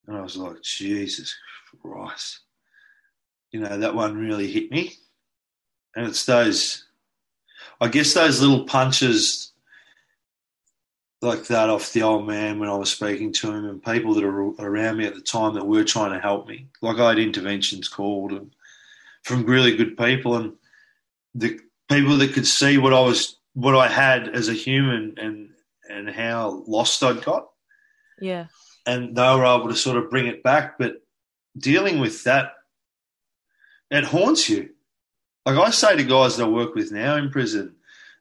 [0.07, 1.37] And I was like, Jesus
[1.83, 2.40] Christ,
[3.53, 4.94] you know that one really hit me.
[5.94, 6.85] And it's those,
[7.81, 9.53] I guess, those little punches
[11.22, 14.24] like that off the old man when I was speaking to him, and people that
[14.24, 16.66] are around me at the time that were trying to help me.
[16.81, 18.55] Like I had interventions called and
[19.22, 20.55] from really good people, and
[21.35, 25.50] the people that could see what I was, what I had as a human, and
[25.88, 27.48] and how lost I'd got,
[28.20, 28.46] Yeah.
[28.87, 30.79] and they were able to sort of bring it back.
[30.79, 31.03] But
[31.59, 32.53] dealing with that,
[33.90, 34.70] it haunts you.
[35.44, 37.74] Like I say to guys that I work with now in prison,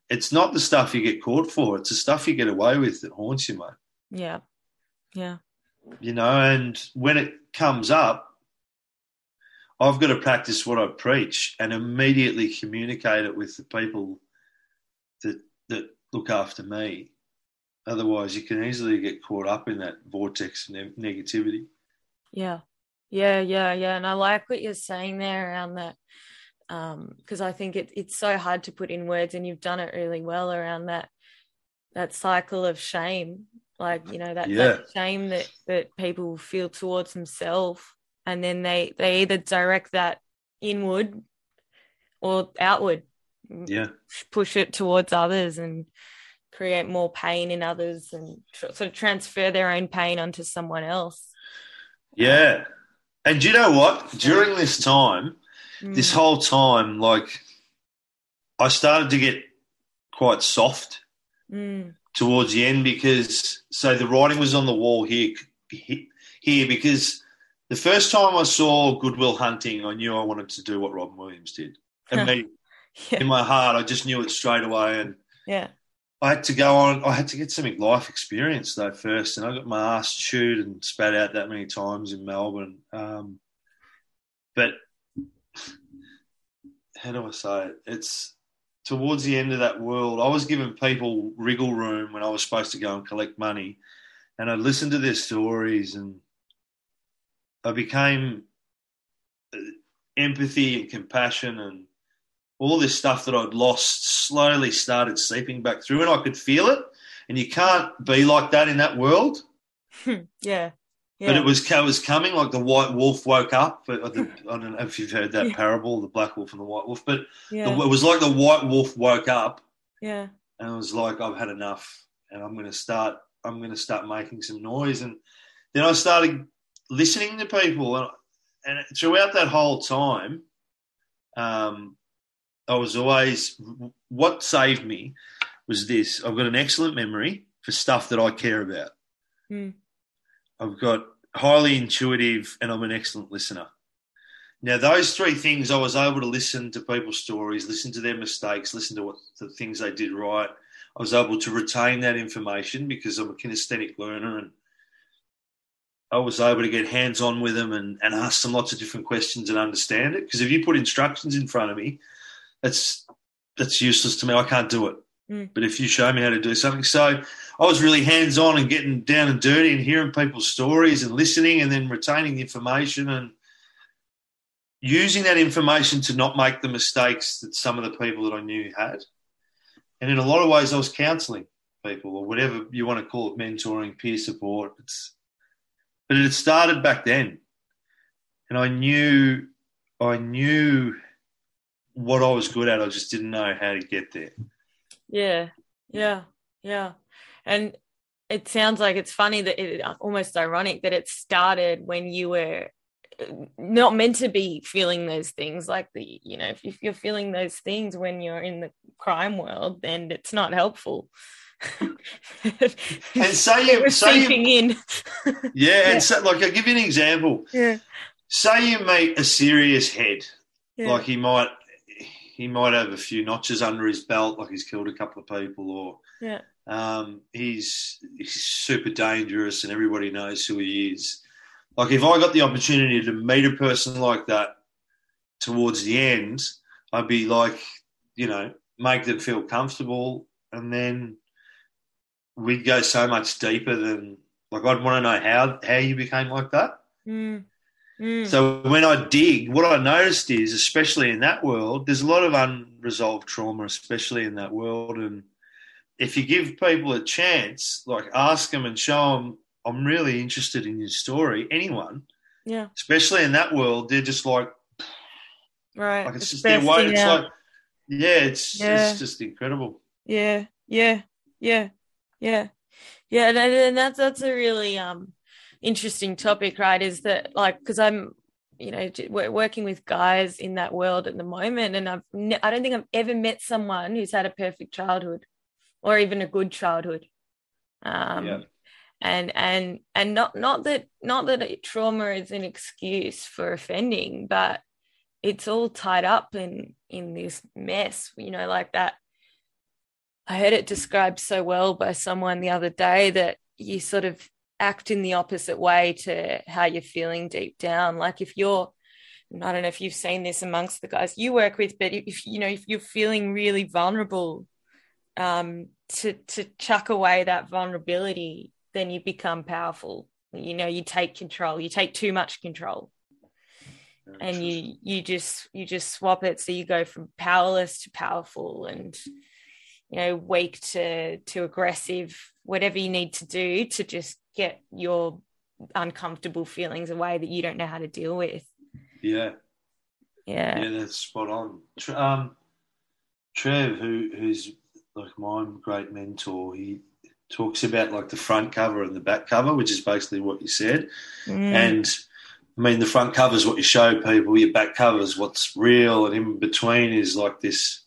[0.10, 3.02] it's not the stuff you get caught for; it's the stuff you get away with
[3.02, 3.70] that haunts you, mate.
[4.12, 4.40] Yeah.
[5.14, 5.38] Yeah.
[6.00, 8.29] you know, and when it comes up,
[9.80, 14.20] I've got to practice what I preach and immediately communicate it with the people
[15.24, 15.40] that
[15.70, 17.12] that look after me.
[17.88, 21.66] Otherwise, you can easily get caught up in that vortex of ne- negativity.
[22.32, 22.60] Yeah.
[23.10, 23.96] Yeah, yeah, yeah.
[23.96, 25.96] And I like what you're saying there around that.
[26.70, 29.80] Um, because I think it, it's so hard to put in words and you've done
[29.80, 31.10] it really well around that
[31.96, 33.46] that cycle of shame.
[33.80, 34.68] Like, you know, that, Yeah.
[34.68, 37.82] that shame that that people feel towards themselves
[38.30, 40.20] and then they they either direct that
[40.62, 41.22] inward
[42.22, 43.04] or outward.
[43.50, 43.88] Yeah,
[44.32, 45.86] Push it towards others and
[46.54, 50.84] create more pain in others and tr- sort of transfer their own pain onto someone
[50.84, 51.26] else.
[52.16, 52.66] yeah.
[53.26, 54.12] And you know what?
[54.18, 55.36] During this time,
[55.82, 56.16] this Mm.
[56.16, 57.42] whole time, like,
[58.58, 59.44] I started to get
[60.14, 61.02] quite soft
[61.52, 61.96] Mm.
[62.14, 65.34] towards the end because so the writing was on the wall here
[66.42, 67.24] here because
[67.70, 70.94] the first time I saw Good Will Hunting, I knew I wanted to do what
[70.94, 71.78] Robin Williams did.
[72.12, 72.46] And me,
[73.12, 75.00] in my heart, I just knew it straight away.
[75.00, 75.68] And Yeah.
[76.22, 77.04] I had to go on.
[77.06, 80.66] I had to get some life experience though first, and I got my ass chewed
[80.66, 82.80] and spat out that many times in Melbourne.
[82.92, 83.40] Um,
[84.56, 84.72] but
[86.98, 87.76] how do I say it?
[87.86, 88.36] It's
[88.86, 90.20] towards the end of that world.
[90.20, 93.78] I was giving people wriggle room when I was supposed to go and collect money,
[94.40, 96.16] and I listened to their stories, and
[97.64, 98.44] I became
[99.54, 99.60] uh,
[100.18, 101.86] empathy and compassion and
[102.60, 106.68] all this stuff that I'd lost slowly started seeping back through, and I could feel
[106.68, 106.80] it.
[107.30, 109.44] And you can't be like that in that world.
[110.06, 110.72] yeah.
[111.20, 111.28] Yeah.
[111.28, 113.84] But it was it was coming like the white wolf woke up.
[113.86, 115.56] But I don't I don't know if you've heard that Yeah.
[115.56, 117.04] parable, the black wolf and the white wolf.
[117.06, 117.66] But yeah.
[117.66, 119.62] the, it was like the white wolf woke up
[120.02, 120.28] yeah.
[120.60, 123.18] and it was like I've had enough, and I'm going to start.
[123.44, 125.18] I'm going to start making some noise, and
[125.74, 126.46] then I started
[126.90, 128.10] listening to people, and,
[128.66, 130.44] and throughout that whole time,
[131.38, 131.96] um,
[132.68, 133.60] I was always
[134.10, 135.16] what saved me
[135.68, 138.92] was this: I've got an excellent memory for stuff that I care about.
[139.52, 139.74] Mm.
[140.60, 143.68] I've got highly intuitive, and I'm an excellent listener.
[144.62, 148.18] Now, those three things, I was able to listen to people's stories, listen to their
[148.18, 150.50] mistakes, listen to what the things they did right.
[150.50, 154.52] I was able to retain that information because I'm a kinesthetic learner, and
[156.12, 158.80] I was able to get hands on with them and, and ask them lots of
[158.80, 160.26] different questions and understand it.
[160.26, 162.00] Because if you put instructions in front of me,
[162.62, 163.06] that's
[163.58, 164.34] that's useless to me.
[164.34, 164.96] I can't do it.
[165.30, 165.50] Mm.
[165.54, 167.22] But if you show me how to do something, so
[167.60, 171.14] I was really hands on and getting down and dirty and hearing people's stories and
[171.14, 173.32] listening and then retaining the information and
[174.82, 178.42] using that information to not make the mistakes that some of the people that I
[178.42, 179.04] knew had.
[180.02, 181.46] And in a lot of ways, I was counselling
[181.86, 184.74] people or whatever you want to call it, mentoring, peer support.
[184.80, 185.14] It's,
[186.10, 187.38] but it had started back then,
[188.50, 189.48] and I knew,
[190.02, 190.96] I knew
[191.94, 192.82] what I was good at.
[192.82, 194.32] I just didn't know how to get there.
[195.08, 195.50] Yeah,
[195.92, 196.24] yeah,
[196.64, 196.94] yeah.
[197.46, 197.76] And
[198.30, 202.70] it sounds like it's funny that it almost ironic that it started when you were
[203.58, 207.56] not meant to be feeling those things like the you know if you're feeling those
[207.56, 211.10] things when you're in the crime world then it's not helpful
[212.44, 214.70] and say you We're say you, in
[215.26, 215.90] yeah, Yeah.
[215.92, 217.46] and so, like I'll give you an example.
[217.54, 217.78] yeah
[218.28, 220.26] Say you meet a serious head,
[220.78, 221.50] yeah like he might
[222.36, 225.28] he might have a few notches under his belt, like he's killed a couple of
[225.28, 231.22] people, or yeah um, he's he's super dangerous, and everybody knows who he is.
[231.76, 234.58] Like if I got the opportunity to meet a person like that
[235.40, 236.42] towards the end,
[236.94, 237.58] I'd be like,
[238.16, 241.18] you know, make them feel comfortable, and then
[242.40, 244.18] we'd go so much deeper than
[244.52, 246.80] like I'd want to know how how you became like that.
[247.08, 247.44] Mm.
[248.00, 248.28] Mm.
[248.28, 252.24] So when I dig, what I noticed is, especially in that world, there's a lot
[252.24, 254.98] of unresolved trauma, especially in that world.
[254.98, 255.24] And
[255.98, 260.66] if you give people a chance, like ask them and show them, I'm really interested
[260.66, 261.48] in your story.
[261.52, 262.04] Anyone,
[262.46, 264.50] yeah especially in that world, they're just like,
[265.76, 266.88] right like it's just their way.
[266.88, 267.24] It's out.
[267.24, 267.32] like,
[267.90, 268.90] yeah, it's Yeah.
[268.90, 269.82] it's just incredible.
[270.06, 271.02] Yeah, yeah,
[271.40, 271.70] yeah,
[272.20, 272.48] yeah,
[273.10, 273.30] yeah.
[273.30, 275.14] And, and that's that's a really um
[275.62, 276.82] interesting topic, right?
[276.82, 278.12] Is that like because I'm,
[278.58, 282.40] you know, we're working with guys in that world at the moment, and I've ne-
[282.42, 285.26] I don't think I've ever met someone who's had a perfect childhood,
[285.82, 287.06] or even a good childhood.
[287.84, 288.40] Um, Yeah.
[289.02, 294.62] and and and not not that not that trauma is an excuse for offending, but
[295.22, 298.94] it's all tied up in in this mess, you know, like that
[300.30, 304.22] I heard it described so well by someone the other day that you sort of
[304.60, 307.98] act in the opposite way to how you're feeling deep down.
[307.98, 308.72] Like if you're,
[309.42, 312.28] I don't know if you've seen this amongst the guys you work with, but if
[312.28, 314.46] you know if you're feeling really vulnerable,
[315.18, 320.08] um, to to chuck away that vulnerability, then you become powerful.
[320.32, 321.60] You know, you take control.
[321.60, 322.92] You take too much control
[324.22, 328.66] and you you just you just swap it so you go from powerless to powerful
[328.66, 328.98] and
[329.90, 335.20] you know weak to to aggressive whatever you need to do to just get your
[335.76, 338.46] uncomfortable feelings away that you don't know how to deal with
[339.02, 339.32] yeah.
[340.26, 341.62] yeah Yeah, that's spot on.
[341.96, 342.36] Um,
[343.36, 344.52] Trev, who who's
[344.96, 346.80] like my great mentor, he
[347.30, 350.48] talks about like the front cover and the back cover, which is basically what you
[350.48, 350.90] said.
[351.26, 351.88] Mm, And
[352.58, 354.38] I mean, the front cover is what you show people.
[354.38, 357.82] Your back cover is what's real, and in between is like this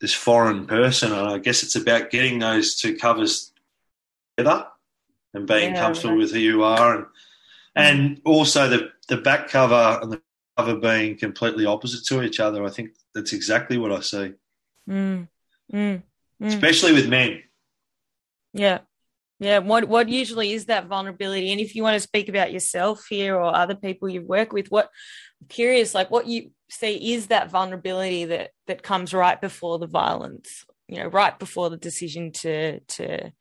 [0.00, 1.12] this foreign person.
[1.12, 3.52] And I guess it's about getting those two covers
[4.36, 4.66] together
[5.34, 6.18] and being Yeah, comfortable right.
[6.22, 7.06] with who you are, and
[7.76, 10.22] and also the the back cover and the
[10.56, 12.64] cover being completely opposite to each other.
[12.64, 14.32] I think that's exactly what I see,
[14.88, 15.28] mm,
[15.72, 16.02] mm,
[16.42, 16.46] mm.
[16.46, 17.42] especially with men.
[18.54, 18.78] yeah
[19.40, 23.06] yeah what what usually is that vulnerability and if you want to speak about yourself
[23.08, 24.90] here or other people you've worked with what
[25.40, 29.86] I'm curious like what you see is that vulnerability that that comes right before the
[29.86, 33.32] violence you know right before the decision to to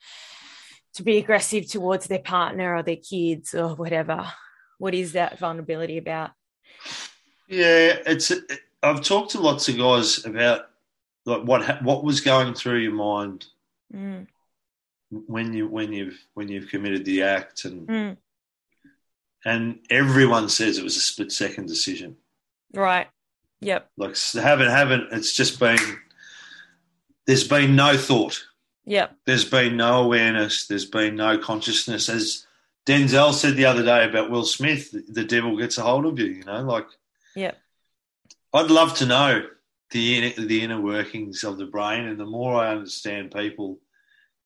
[0.93, 4.31] to be aggressive towards their partner or their kids or whatever
[4.77, 6.31] what is that vulnerability about
[7.47, 8.31] Yeah, it's.
[8.83, 10.69] I've talked to lots of guys about
[11.25, 13.45] like what what was going through your mind
[13.93, 14.27] mm,
[15.09, 18.17] when you when you've when you've committed the act, and mm,
[19.45, 22.17] and everyone says it was a split second decision.
[22.73, 23.07] right
[23.61, 25.07] yep Like haven't haven't.
[25.11, 25.79] It's just been.
[27.25, 28.43] There's been no thought.
[28.85, 30.67] yep There's been no awareness.
[30.67, 32.09] There's been no consciousness.
[32.09, 32.45] As
[32.85, 36.27] Denzel said the other day about Will Smith, the devil gets a hold of you.
[36.27, 36.87] You know, like
[37.35, 37.57] yep
[38.53, 39.43] I'd love to know
[39.91, 43.79] the inner, the inner workings of the brain, and the more I understand people,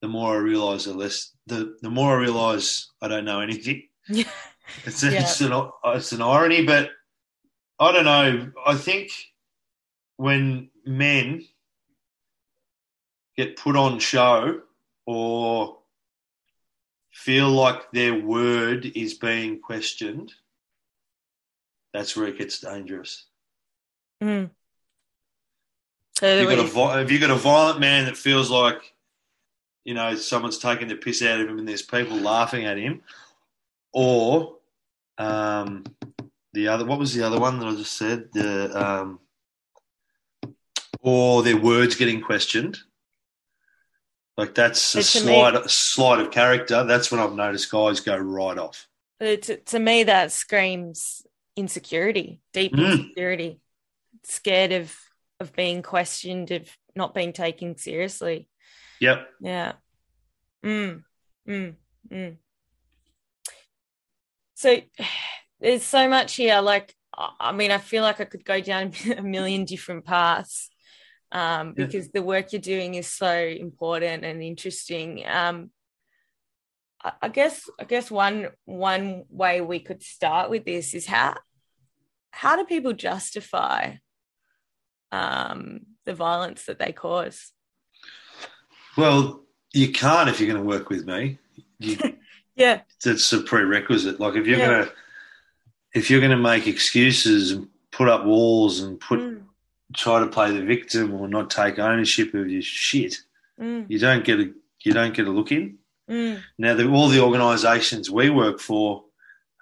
[0.00, 3.88] the more I realise the less the the more I realise I don't know anything.
[4.08, 4.24] Yeah.
[4.84, 5.20] It's Yeah.
[5.20, 5.52] it's an
[5.84, 6.90] it's an irony, but
[7.82, 8.52] I don't know.
[8.64, 9.10] I think
[10.16, 11.44] when men
[13.36, 14.60] get put on show
[15.04, 15.78] or
[17.10, 20.32] feel like their word is being questioned,
[21.92, 23.26] that's where it gets dangerous.
[24.22, 24.48] mm.
[26.22, 28.94] If you've got, a, if you've got a violent man that feels like,
[29.82, 33.02] you know, someone's taking the piss out of him and there's people laughing at him,
[33.92, 34.58] or
[35.18, 35.82] um,
[36.52, 38.28] the other, what was the other one that I just said?
[38.32, 39.18] The um,
[41.00, 42.78] or their words getting questioned.
[44.36, 46.84] Like that's a So to me- slide, slide of character.
[46.84, 48.88] That's when I've noticed guys go right off.
[49.20, 51.24] To, to me, that screams
[51.56, 52.90] insecurity, deep Mm.
[52.92, 53.60] insecurity,
[54.24, 54.96] scared of
[55.40, 58.48] of being questioned, of not being taken seriously.
[59.00, 59.28] Yep.
[59.40, 59.72] Yeah,
[60.64, 61.02] Mm,
[61.48, 61.74] mm,
[62.08, 62.36] mm.
[64.54, 64.76] So
[65.62, 66.60] there's so much here.
[66.60, 70.68] Like, I mean, I feel like I could go down a million different paths
[71.30, 71.86] um, Yeah.
[71.86, 75.22] because the work you're doing is so important and interesting.
[75.26, 75.70] Um,
[77.02, 81.36] I, I guess, I guess one one way we could start with this is how
[82.32, 83.94] how do people justify
[85.12, 87.52] um, the violence that they cause?
[88.96, 91.38] Well, you can't if you're going to work with me.
[91.78, 91.98] You,
[92.54, 94.20] Yeah, that's a prerequisite.
[94.20, 94.68] Like if you're Yeah.
[94.68, 94.92] going to
[95.94, 99.42] if you're going to make excuses and put up walls and put Mm,
[99.94, 103.18] try to play the victim or not take ownership of your shit,
[103.60, 104.50] mm, you don't get a
[104.84, 105.78] you don't get a look in.
[106.10, 109.04] mm, Now, the, all the organisations we work for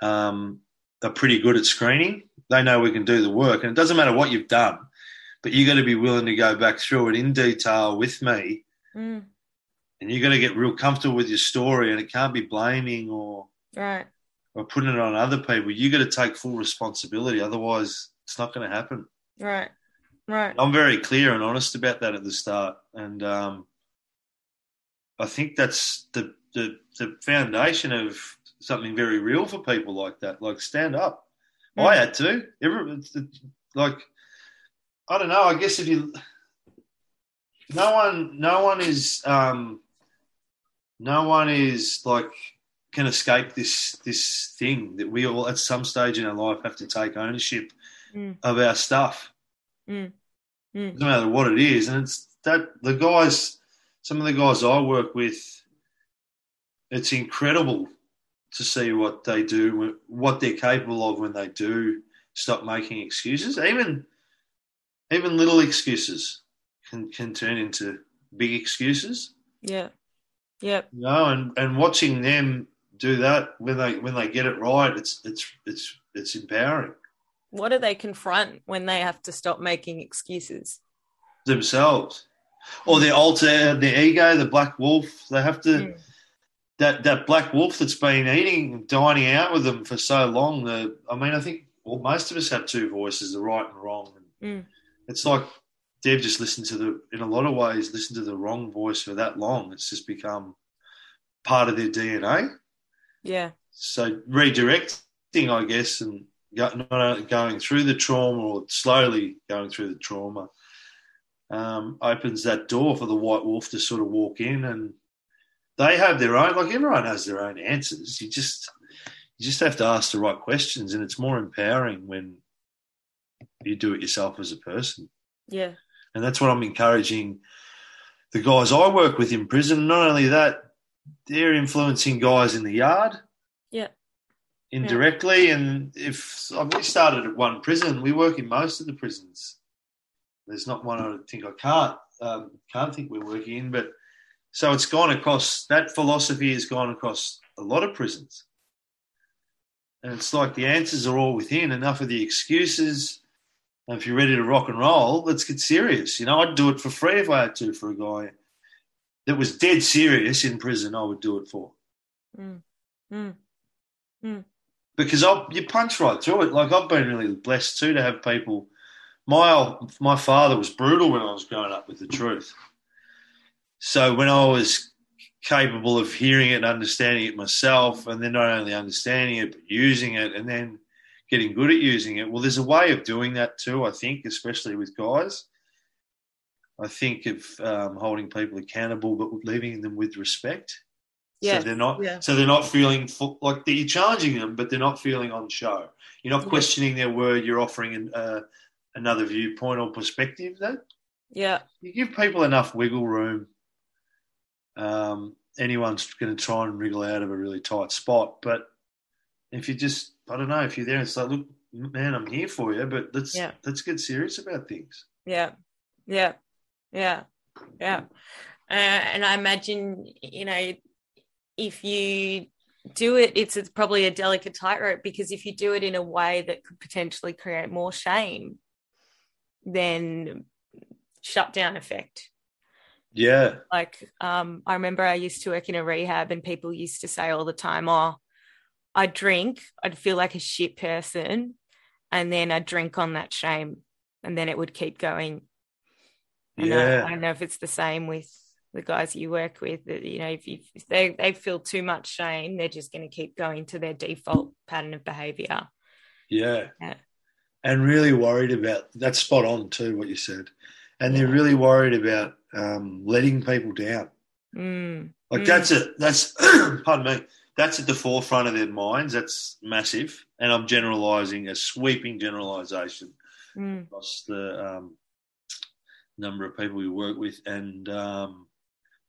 [0.00, 0.60] um,
[1.02, 2.22] are pretty good at screening.
[2.48, 4.78] They know we can do the work, and it doesn't matter what you've done,
[5.42, 8.64] but you've got to be willing to go back through it in detail with me,
[8.94, 9.22] mm.
[10.00, 13.10] and you got to get real comfortable with your story, and it can't be blaming
[13.10, 14.06] or Right.
[14.54, 15.70] Or putting it on other people.
[15.70, 19.06] You got to take full responsibility, otherwise, it's not going to happen.
[19.38, 19.70] Right.
[20.28, 20.54] Right.
[20.58, 23.66] I'm very clear and honest about that at the start, and um,
[25.18, 28.16] I think that's the, the the foundation of
[28.60, 30.40] something very real for people like that.
[30.40, 31.26] Like stand up.
[31.76, 31.86] Mm.
[31.86, 32.44] I had to.
[32.62, 33.02] Every,
[33.74, 33.98] like
[35.08, 35.42] I don't know.
[35.42, 36.12] I guess if you
[37.74, 39.80] no one no one is um,
[41.00, 42.30] no one is like
[42.92, 46.76] can escape this this thing that we all at some stage in our life have
[46.76, 47.72] to take ownership
[48.14, 48.38] Mm.
[48.42, 49.32] of our stuff
[49.88, 50.12] Mm.
[50.74, 50.92] Mm.
[50.94, 51.86] doesn't matter what it is.
[51.88, 53.58] And it's that the guys,
[54.02, 55.62] some of the guys I work with,
[56.90, 57.88] it's incredible
[58.56, 62.02] to see what they do, what they're capable of when they do
[62.34, 63.58] stop making excuses.
[63.58, 64.04] Even
[65.12, 66.42] even little excuses
[66.88, 68.00] can can turn into
[68.36, 69.34] big excuses.
[69.62, 69.88] Yeah.
[70.62, 70.88] Yep.
[70.92, 72.66] You know, and, and watching them
[73.00, 76.94] do that when they when they get it right, it's it's it's it's empowering
[77.50, 80.80] What do they confront when they have to stop making excuses?
[81.46, 82.26] themselves.
[82.86, 86.00] Or their alter their ego, the black wolf, they have to Mm.
[86.78, 90.64] that that black wolf that's been eating, dining out with them for so long.
[90.64, 93.82] The I mean, I think well, most of us have two voices, the right and
[93.82, 94.12] wrong.
[94.42, 94.66] Mm.
[95.08, 95.42] It's like
[96.04, 99.02] they've just listened to the, in a lot of ways, listened to the wrong voice
[99.02, 99.72] for that long.
[99.72, 100.54] It's just become
[101.44, 102.54] part of their DNA.
[103.22, 103.50] Yeah.
[103.70, 109.88] So redirecting, I guess, and not only going through the trauma or slowly going through
[109.88, 110.48] the trauma,
[111.50, 114.94] um, opens that door for the white wolf to sort of walk in, and
[115.78, 116.54] they have their own.
[116.54, 118.20] Like everyone has their own answers.
[118.20, 118.70] You just
[119.38, 122.36] you just have to ask the right questions, and it's more empowering when
[123.64, 125.08] you do it yourself as a person.
[125.48, 125.72] Yeah.
[126.14, 127.40] And that's what I'm encouraging
[128.32, 129.86] the guys I work with in prison.
[129.86, 130.62] Not only that,
[131.26, 133.16] they're influencing guys in the yard.
[133.70, 133.88] Yeah.
[134.72, 135.50] Indirectly.
[135.50, 139.56] And if we started at one prison, we work in most of the prisons.
[140.46, 143.92] There's not one I think I can't um, can't think we're working in, but
[144.52, 148.44] so it's gone across that philosophy has gone across a lot of prisons.
[150.02, 153.20] And it's like the answers are all within, enough of the excuses.
[153.86, 156.18] And if you're ready to rock and roll, let's get serious.
[156.18, 158.32] You know, I'd do it for free if I had to for a guy
[159.26, 160.94] that was dead serious in prison.
[160.94, 161.72] I would do it for
[162.38, 162.62] Mm.
[163.12, 164.44] Mm.
[164.96, 166.52] because I you punch right through it.
[166.52, 168.68] Like I've been really blessed too to have people.
[169.26, 172.54] My my father was brutal when I was growing up with the truth.
[173.80, 174.92] So when I was
[175.42, 179.62] capable of hearing it and understanding it myself, and then not only understanding it but
[179.66, 180.78] using it, and then
[181.30, 182.30] getting good at using it.
[182.30, 183.84] Well, there's a way of doing that too.
[183.84, 185.44] I think, especially with guys.
[186.82, 190.80] I think of um, holding people accountable, but leaving them with respect.
[191.40, 192.02] Yes, So they're not.
[192.02, 192.20] yeah.
[192.20, 195.88] So they're not feeling full, like you're challenging them, but they're not feeling on show.
[196.22, 197.44] You're not questioning their word.
[197.44, 198.40] You're offering an, uh,
[198.94, 200.58] another viewpoint or perspective.
[200.58, 200.84] That
[201.30, 201.60] Yeah.
[201.80, 203.46] you give people enough wiggle room.
[204.76, 208.66] Um, anyone's going to try and wriggle out of a really tight spot, but
[209.52, 212.26] if you just, I don't know, if you're there and it's like, look, man, I'm
[212.26, 213.52] here for you, but let's Yeah.
[213.64, 215.06] let's get serious about things.
[215.26, 215.52] Yeah.
[216.06, 216.34] Yeah.
[216.92, 217.22] Yeah.
[217.80, 218.02] Yeah.
[218.70, 220.72] Uh, and I imagine, you know,
[221.56, 222.46] if you
[222.94, 226.02] do it, it's, it's probably a delicate tightrope because if you do it in a
[226.02, 228.58] way that could potentially create more shame,
[229.64, 230.44] then
[231.20, 232.30] shutdown effect.
[233.12, 237.00] Yeah, Like, um, I remember I used to work in a rehab and people used
[237.00, 238.14] to say all the time, oh,
[238.94, 241.54] I'd drink, I'd feel like a shit person,
[242.12, 243.78] and then I'd drink on that shame,
[244.22, 245.42] and then it would keep going.
[246.62, 247.04] And, yeah.
[247.06, 248.28] I don't know if it's the same with
[248.72, 251.82] the guys you work with that you know if, you, if they they feel too
[251.82, 255.68] much shame they're just going to keep going to their default pattern of behavior
[256.28, 256.68] Yeah.
[256.80, 256.94] Yeah.
[257.64, 260.46] And really worried about that's spot on too, what you said.
[261.00, 264.08] And they're really worried about um, letting people down.
[264.56, 265.10] mm.
[265.30, 265.46] Like Mm.
[265.46, 265.98] that's it.
[265.98, 266.32] That's
[266.84, 267.26] pardon me.
[267.56, 269.12] That's at the forefront of their minds.
[269.12, 270.24] That's massive.
[270.38, 273.12] And I'm generalising a sweeping generalisation
[273.56, 273.82] Mm.
[273.82, 274.96] across the um,
[276.20, 278.46] number of people we work with, and um,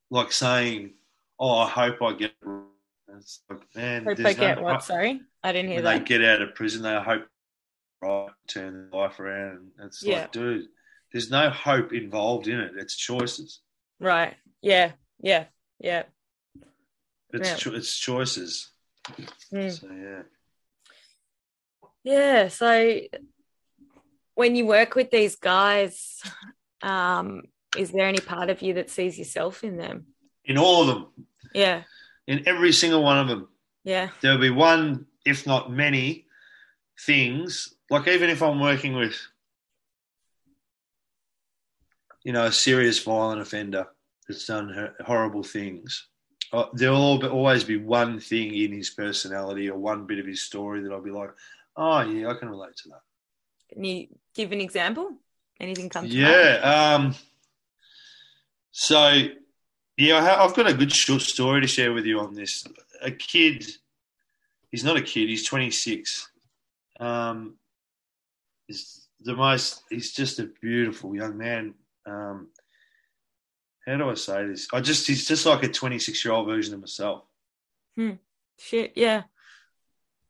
[0.09, 0.93] like saying,
[1.39, 2.33] "Oh, I hope I get."
[3.17, 6.23] It's like, man, Hope I get no- what sorry i didn't hear when they get
[6.23, 7.27] out of prison, they hope
[8.01, 9.71] right turn their life around.
[9.79, 10.21] It's Yeah.
[10.21, 10.67] like, dude,
[11.11, 12.71] there's no hope involved in it.
[12.77, 13.59] It's choices.
[13.99, 15.45] right yeah yeah
[15.79, 16.03] yeah
[17.33, 17.55] It's Yeah.
[17.57, 18.71] cho- it's choices.
[19.51, 19.71] Mm.
[19.79, 20.23] So yeah.
[22.03, 22.47] Yeah.
[22.47, 22.99] So
[24.35, 26.21] when you work with these guys,
[26.83, 27.43] um,
[27.77, 30.07] is there any part of you that sees yourself in them?
[30.45, 31.83] In all of them, Yeah.
[32.27, 33.47] in every single one of them,
[33.83, 34.09] Yeah.
[34.21, 36.27] there'll be one, if not many,
[36.99, 37.73] things.
[37.89, 39.15] Like even if I'm working with,
[42.23, 43.87] you know, a serious violent offender
[44.27, 46.07] that's done horrible things,
[46.53, 50.81] uh, there'll always be one thing in his personality or one bit of his story
[50.81, 51.31] that I'll be like,
[51.77, 53.01] oh yeah, I can relate to that.
[53.73, 55.17] Can you give an example?
[55.61, 56.05] Anything come?
[56.07, 56.95] Yeah.
[56.97, 57.15] Um,
[58.71, 59.21] so,
[59.95, 62.65] yeah, I've got a good short story to share with you on this.
[63.01, 63.65] A kid,
[64.71, 66.29] he's not a kid, he's 26.
[66.99, 67.55] Um,
[68.67, 71.75] he's the most, he's just a beautiful young man.
[72.07, 72.47] Um,
[73.85, 74.67] how do I say this?
[74.73, 77.23] I just, he's just like a 26 year old version of myself.
[78.57, 78.93] Shit.
[78.95, 79.23] Yeah.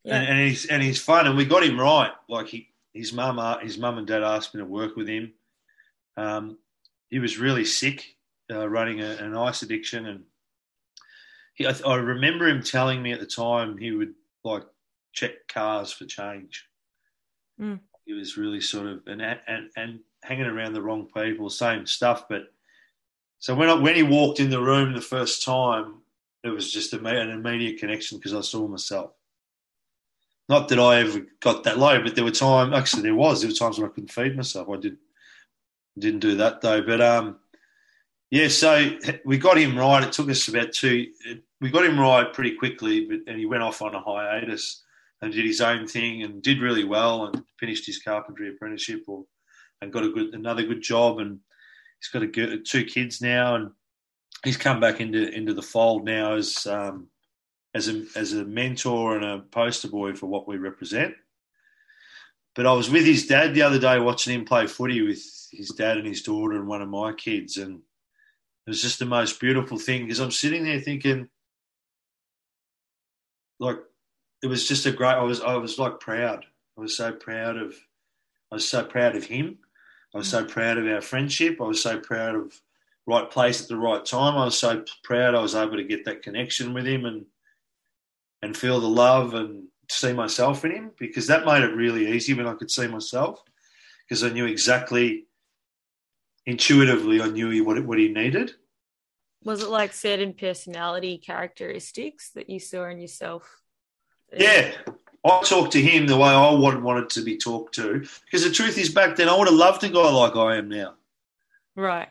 [0.04, 0.16] Yeah.
[0.16, 2.12] and, and he's and he's fun, and we got him right.
[2.28, 5.34] Like he, his mum, uh, his mum and dad asked me to work with him.
[6.18, 6.58] Um,
[7.10, 8.16] he was really sick,
[8.52, 10.24] uh, running a, an ice addiction, and
[11.54, 14.14] he, I, I remember him telling me at the time he would
[14.44, 14.64] like
[15.14, 16.68] check cars for change.
[17.60, 17.80] Mm.
[18.06, 22.28] He was really sort of and and and hanging around the wrong people, same stuff.
[22.30, 22.44] But
[23.40, 26.02] so when I, when he walked in the room the first time,
[26.44, 29.12] it was just an immediate connection because I saw myself.
[30.52, 32.74] Not that I ever got that low, but there were times.
[32.76, 33.40] Actually, there was.
[33.40, 34.68] There were times when I couldn't feed myself.
[34.68, 34.98] I did
[35.98, 36.82] didn't do that though.
[36.82, 37.38] But um,
[38.32, 38.50] yeah.
[38.50, 40.04] So we got him right.
[40.04, 41.08] It took us about two.
[41.62, 44.84] We got him right pretty quickly, but and he went off on a hiatus
[45.22, 49.24] and did his own thing and did really well and finished his carpentry apprenticeship or
[49.82, 51.40] and got a good another good job and
[52.02, 53.72] he's got a good, two kids now and
[54.44, 57.08] he's come back into into the fold now as um,
[57.74, 61.16] as a as a mentor and a poster boy for what we represent.
[62.54, 65.70] But I was with his dad the other day watching him play footy with his
[65.70, 69.40] dad and his daughter and one of my kids, and it was just the most
[69.40, 71.30] beautiful thing because I'm sitting there thinking,
[73.60, 73.78] like,
[74.44, 75.14] it was just a great.
[75.14, 76.46] I was I was like proud.
[76.78, 77.74] I was so proud of.
[78.52, 79.60] I was so proud of him.
[80.14, 81.62] I was so proud of our friendship.
[81.62, 82.62] I was so proud of
[83.08, 84.36] right place at the right time.
[84.36, 87.26] I was so proud I was able to get that connection with him and
[88.42, 92.34] and feel the love and see myself in him because that made it really easy
[92.34, 93.42] when I could see myself
[94.08, 95.26] because I knew exactly
[96.46, 98.54] intuitively I knew he, what what he needed.
[99.44, 103.62] Was it like certain personality characteristics that you saw in yourself?
[104.32, 104.72] Yeah.
[105.24, 108.52] I talked to him the way I wanted, wanted to be talked to because the
[108.52, 110.96] truth is back then I would have loved a guy like I am now.
[111.76, 112.10] Right.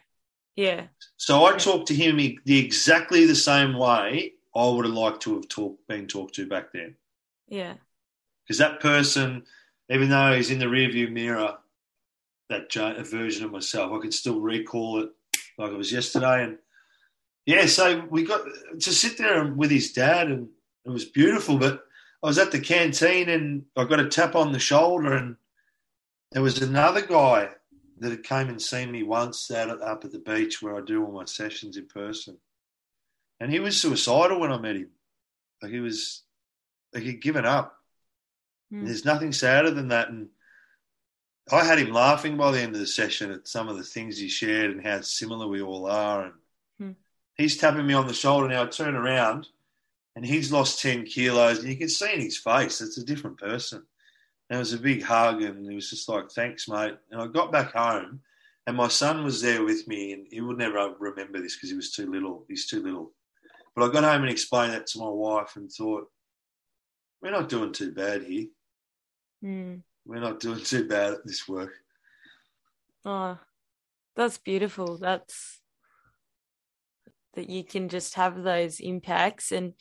[0.55, 0.87] Yeah.
[1.17, 5.35] So I talked to him the exactly the same way I would have liked to
[5.35, 6.97] have talked, been talked to back then.
[7.49, 7.75] Yeah.
[8.45, 9.45] Because that person,
[9.89, 11.59] even though he's in the rearview mirror,
[12.49, 12.73] that
[13.09, 15.11] version of myself, I can still recall it
[15.57, 16.43] like it was yesterday.
[16.43, 16.59] And
[17.47, 18.43] yeah, so we got
[18.81, 20.49] to sit there with his dad, and
[20.85, 21.59] it was beautiful.
[21.59, 21.85] But
[22.23, 25.37] I was at the canteen, and I got a tap on the shoulder, and
[26.33, 27.51] there was another guy
[27.99, 31.05] that had came and seen me once out up at the beach where I do
[31.05, 32.37] all my sessions in person,
[33.41, 34.91] and he was suicidal when I met him.
[35.63, 36.23] Like he was,
[36.95, 37.77] like he'd given up.
[38.73, 38.87] Mm.
[38.87, 40.29] There's nothing sadder than that, and
[41.51, 44.19] I had him laughing by the end of the session at some of the things
[44.19, 46.27] he shared and how similar we all are.
[46.27, 46.35] And
[46.79, 46.93] Hmm.
[47.35, 48.63] he's tapping me on the shoulder now.
[48.63, 49.49] I turn around,
[50.17, 53.39] and he's lost ten kilos, and you can see in his face it's a different
[53.39, 53.87] person.
[54.49, 57.27] And it was a big hug, and he was just like, "Thanks, mate." And I
[57.27, 58.23] got back home,
[58.67, 61.77] and my son was there with me, and he would never remember this because he
[61.77, 62.45] was too little.
[62.49, 63.13] He's too little.
[63.75, 66.11] But I got home and explained that to my wife, and thought,
[67.23, 68.49] "We're not doing too bad here.
[69.45, 69.83] Mm.
[70.05, 71.73] We're not doing too bad at this work."
[73.05, 73.39] Oh,
[74.17, 74.99] that's beautiful.
[74.99, 75.61] That's
[77.35, 79.75] that you can just have those impacts and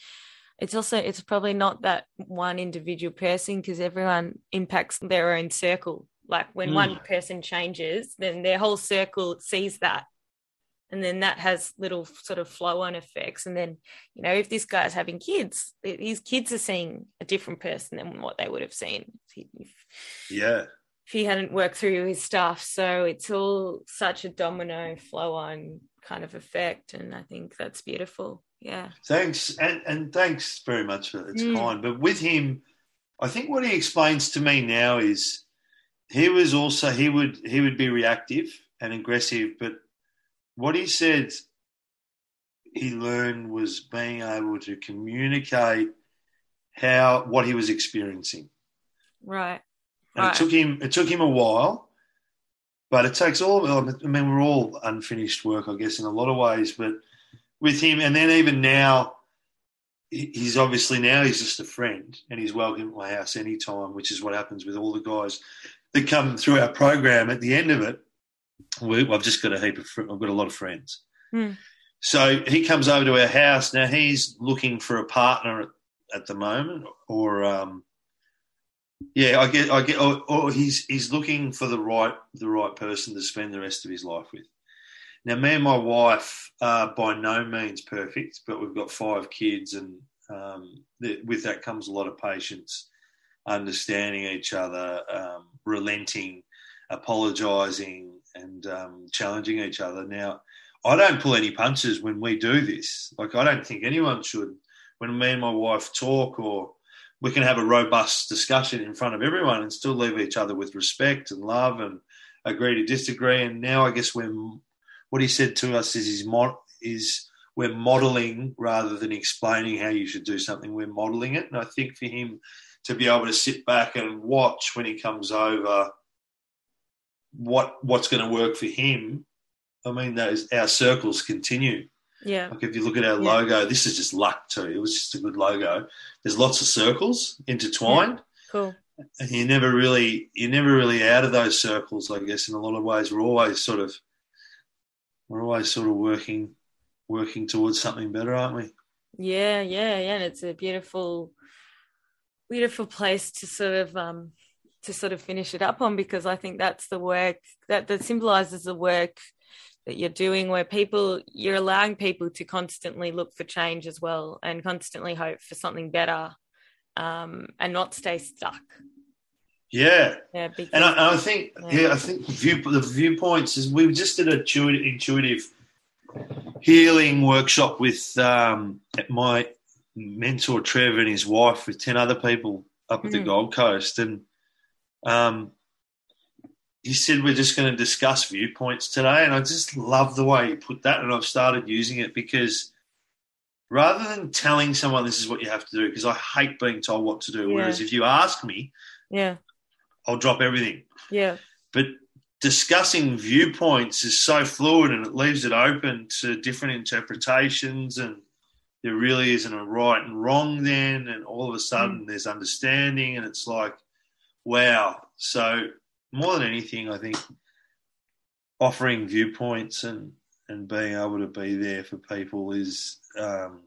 [0.59, 6.07] it's also it's probably not that one individual person because everyone impacts their own circle
[6.27, 6.75] like when mm.
[6.75, 10.05] one person changes then their whole circle sees that
[10.91, 13.45] and then that has little sort of flow on effects.
[13.45, 13.77] And then
[14.15, 18.21] you know if this guy's having kids his kids are seeing a different person than
[18.21, 19.73] what they would have seen if,
[20.29, 20.63] yeah.
[21.05, 22.61] if he hadn't worked through his stuff.
[22.61, 27.81] So it's all such a domino flow on kind of effect and i think that's
[27.81, 28.43] beautiful.
[28.61, 28.89] Yeah.
[29.07, 31.55] Thanks and and thanks very much for it's mm.
[31.55, 31.81] kind.
[31.81, 32.63] But with him
[33.21, 35.45] i think what he explains to me now is
[36.09, 38.47] he was also he would he would be reactive
[38.81, 39.73] and aggressive but
[40.59, 41.31] what he said
[42.73, 45.87] he learned was being able to communicate
[46.73, 48.49] how what he was experiencing.
[49.23, 49.61] Right.
[50.17, 50.35] And right.
[50.35, 51.89] it took him it took him a while,
[52.91, 53.65] but it takes all.
[53.65, 56.73] I mean, we're all unfinished work, I guess, in a lot of ways.
[56.73, 56.95] But
[57.61, 59.15] with him, and then even now,
[60.09, 64.11] he's obviously now he's just a friend, and he's welcome at my house anytime, which
[64.11, 65.39] is what happens with all the guys
[65.93, 67.29] that come through our program.
[67.29, 68.03] At the end of it,
[68.81, 71.01] we, I've just got a heap of, I've got a lot of friends.
[71.33, 71.57] Mm.
[72.01, 73.73] So he comes over to our house.
[73.73, 75.67] Now he's looking for a partner at,
[76.15, 77.83] at the moment, or um,
[79.15, 82.75] yeah, I get, I get, or, or, he's he's looking for the right the right
[82.75, 84.45] person to spend the rest of his life with.
[85.25, 89.73] Now, me and my wife are by no means perfect, but we've got five kids,
[89.73, 89.99] and
[90.29, 90.83] um,
[91.25, 92.89] with that comes a lot of patience,
[93.47, 96.43] understanding each other, um, relenting,
[96.89, 100.05] apologising, and um, challenging each other.
[100.05, 100.41] Now,
[100.85, 103.13] I don't pull any punches when we do this.
[103.17, 104.55] Like, I don't think anyone should.
[104.99, 106.71] When me and my wife talk, or
[107.21, 110.55] we can have a robust discussion in front of everyone and still leave each other
[110.55, 111.99] with respect and love and
[112.45, 113.43] agree to disagree.
[113.43, 114.61] And now, I guess when
[115.09, 116.27] what he said to us is he's
[116.81, 120.73] is we're modelling rather than explaining how you should do something.
[120.73, 122.39] We're modelling it, and I think for him
[122.85, 125.91] to be able to sit back and watch when he comes over
[127.35, 129.25] what what's going to work for him.
[129.85, 131.87] I mean, those our circles continue.
[132.23, 132.49] Yeah.
[132.49, 133.33] Like if you look at our yeah.
[133.33, 134.65] logo, this is just luck too.
[134.65, 135.87] It was just a good logo.
[136.23, 138.17] There's lots of circles intertwined.
[138.17, 138.23] Yeah.
[138.51, 138.75] Cool.
[139.19, 142.59] And you never really you're never really out of those circles, I guess, in a
[142.59, 143.11] lot of ways.
[143.11, 143.95] We're always sort of
[145.29, 146.55] we're always sort of working
[147.07, 148.71] working towards something better, aren't we?
[149.17, 150.15] Yeah, yeah, yeah.
[150.15, 151.31] And it's a beautiful
[152.49, 154.31] beautiful place to sort of um
[154.83, 158.03] to sort of finish it up on because I think that's the work that that
[158.03, 159.17] symbolizes the work
[159.85, 164.39] that you're doing where people you're allowing people to constantly look for change as well
[164.43, 166.31] and constantly hope for something better
[166.95, 168.61] um, and not stay stuck
[169.71, 171.81] yeah yeah because, and I, I think yeah.
[171.81, 171.91] yeah.
[171.91, 175.47] i think view, the viewpoints is we just did a intuitive
[176.61, 179.47] healing workshop with um, my
[179.95, 183.13] mentor trevor and his wife with 10 other people up at mm.
[183.13, 184.21] the gold coast and
[185.05, 185.51] um,
[186.83, 190.49] he said we're just going to discuss viewpoints today, and I just love the way
[190.49, 192.71] he put that, and I've started using it because
[193.69, 196.81] rather than telling someone this is what you have to do, because I hate being
[196.81, 197.49] told what to do.
[197.49, 197.55] Yeah.
[197.55, 198.71] Whereas if you ask me,
[199.09, 199.35] yeah,
[200.07, 200.83] I'll drop everything.
[201.11, 201.37] Yeah,
[201.73, 201.85] but
[202.41, 208.21] discussing viewpoints is so fluid and it leaves it open to different interpretations and
[208.81, 212.07] there really isn't a right and wrong then and all of a sudden mm.
[212.07, 213.75] there's understanding and it's like
[214.45, 215.01] wow.
[215.17, 215.67] So
[216.11, 217.17] more than anything, I think
[218.59, 220.11] offering viewpoints and
[220.49, 223.61] and being able to be there for people is um,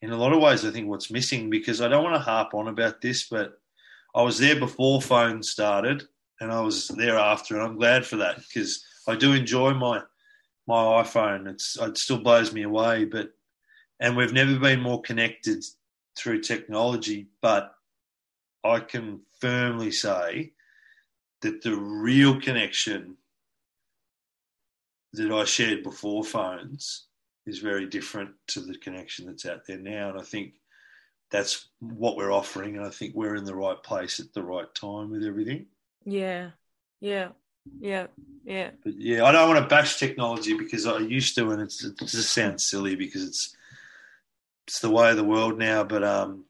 [0.00, 2.54] in a lot of ways I think what's missing because I don't want to harp
[2.54, 3.58] on about this, but
[4.14, 6.04] I was there before phones started
[6.40, 10.02] and I was there after, and I'm glad for that because I do enjoy my
[10.66, 11.48] my iPhone.
[11.48, 13.30] It's it still blows me away, but
[14.00, 15.64] and we've never been more connected
[16.16, 17.75] through technology, but
[18.70, 20.52] I can firmly say
[21.42, 23.16] that the real connection
[25.12, 27.06] that I shared before phones
[27.46, 30.10] is very different to the connection that's out there now.
[30.10, 30.54] And I think
[31.30, 32.76] that's what we're offering.
[32.76, 35.66] And I think we're in the right place at the right time with everything.
[36.04, 36.50] Yeah.
[37.00, 37.28] Yeah.
[37.80, 38.06] Yeah.
[38.44, 38.70] Yeah.
[38.84, 41.98] But yeah, I don't want to bash technology because I used to, and it's, it
[41.98, 43.56] just sounds silly because it's,
[44.66, 45.84] it's the way of the world now.
[45.84, 46.44] But, um,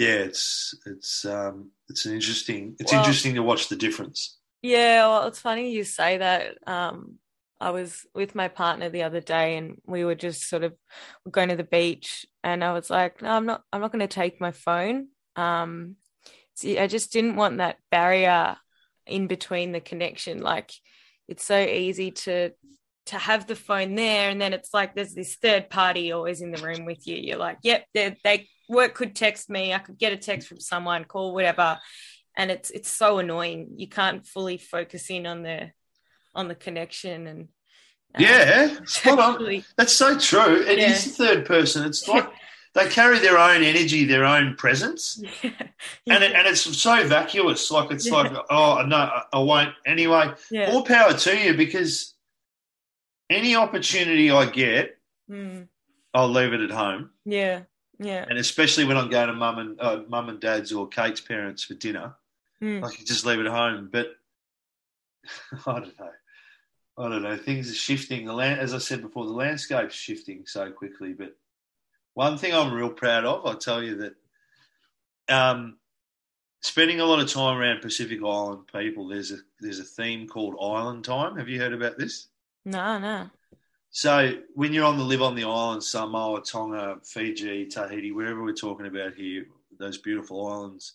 [0.00, 4.38] yeah, it's it's um, it's an interesting it's well, interesting to watch the difference.
[4.62, 6.56] Yeah, well, it's funny you say that.
[6.66, 7.18] Um,
[7.60, 10.72] I was with my partner the other day, and we were just sort of
[11.30, 13.62] going to the beach, and I was like, "No, I'm not.
[13.74, 15.96] I'm not going to take my phone." Um,
[16.54, 18.56] see, I just didn't want that barrier
[19.06, 20.40] in between the connection.
[20.40, 20.72] Like,
[21.28, 22.52] it's so easy to
[23.06, 26.52] to have the phone there and then it's like there's this third party always in
[26.52, 29.98] the room with you you're like yep they, they work could text me i could
[29.98, 31.78] get a text from someone call whatever
[32.36, 35.70] and it's it's so annoying you can't fully focus in on the
[36.34, 37.48] on the connection and
[38.14, 39.64] uh, yeah spot on.
[39.76, 40.90] that's so true It yeah.
[40.90, 42.30] is the third person it's like
[42.74, 45.50] they carry their own energy, their own presence, yeah.
[46.04, 46.14] Yeah.
[46.14, 47.70] and it, and it's so vacuous.
[47.70, 48.14] Like it's yeah.
[48.14, 49.74] like, oh no, I won't.
[49.84, 52.14] Anyway, more power to you because
[53.28, 54.96] any opportunity I get,
[55.28, 55.66] mm.
[56.14, 57.10] I'll leave it at home.
[57.24, 57.62] Yeah,
[58.00, 58.24] yeah.
[58.28, 61.62] And especially when I'm going to mum and uh, mum and dad's or Kate's parents
[61.62, 62.14] for dinner,
[62.62, 62.82] mm.
[62.82, 63.90] I can just leave it at home.
[63.92, 64.14] But
[65.66, 66.10] I don't know.
[66.96, 67.36] I don't know.
[67.36, 68.24] Things are shifting.
[68.24, 71.12] The land, as I said before, the landscape's shifting so quickly.
[71.12, 71.36] But
[72.14, 74.14] one thing I'm real proud of, I'll tell you that.
[75.28, 75.76] Um,
[76.62, 80.56] spending a lot of time around Pacific Island people, there's a there's a theme called
[80.60, 81.36] Island Time.
[81.36, 82.28] Have you heard about this?
[82.64, 83.28] No, no.
[83.90, 88.52] So when you're on the live on the island, Samoa, Tonga, Fiji, Tahiti, wherever we're
[88.52, 89.46] talking about here,
[89.78, 90.94] those beautiful islands,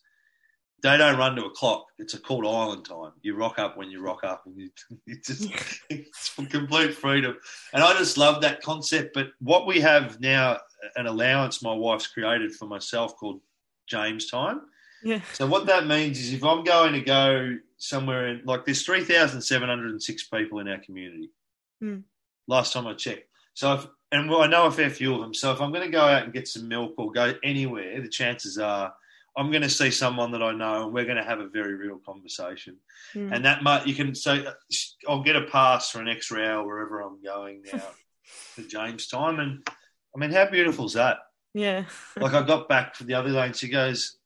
[0.82, 1.88] they don't run to a clock.
[1.98, 3.12] It's a called island time.
[3.22, 4.70] You rock up when you rock up, and you,
[5.08, 7.36] it's just it's complete freedom.
[7.74, 9.14] And I just love that concept.
[9.14, 10.60] But what we have now,
[10.96, 13.42] an allowance my wife's created for myself called
[13.88, 14.62] James time.
[15.04, 15.22] Yeah.
[15.34, 20.24] So what that means is if I'm going to go somewhere in like there's 3,706
[20.28, 21.32] people in our community.
[21.84, 22.04] Mm.
[22.48, 23.28] Last time I checked.
[23.54, 25.34] So, if, and I know a fair few of them.
[25.34, 28.10] So, if I'm going to go out and get some milk or go anywhere, the
[28.10, 28.94] chances are
[29.38, 31.76] I'm going to see someone that I know, and we're going to have a very
[31.76, 32.78] real conversation.
[33.14, 33.36] Mm.
[33.36, 34.48] And that might you can say,
[35.08, 37.82] I'll get a pass for an extra hour wherever I'm going now
[38.56, 39.40] to James time.
[39.40, 39.68] And
[40.16, 41.18] I mean, how beautiful is that?
[41.54, 41.86] Yeah.
[42.18, 44.18] like I got back for the other day, and she goes,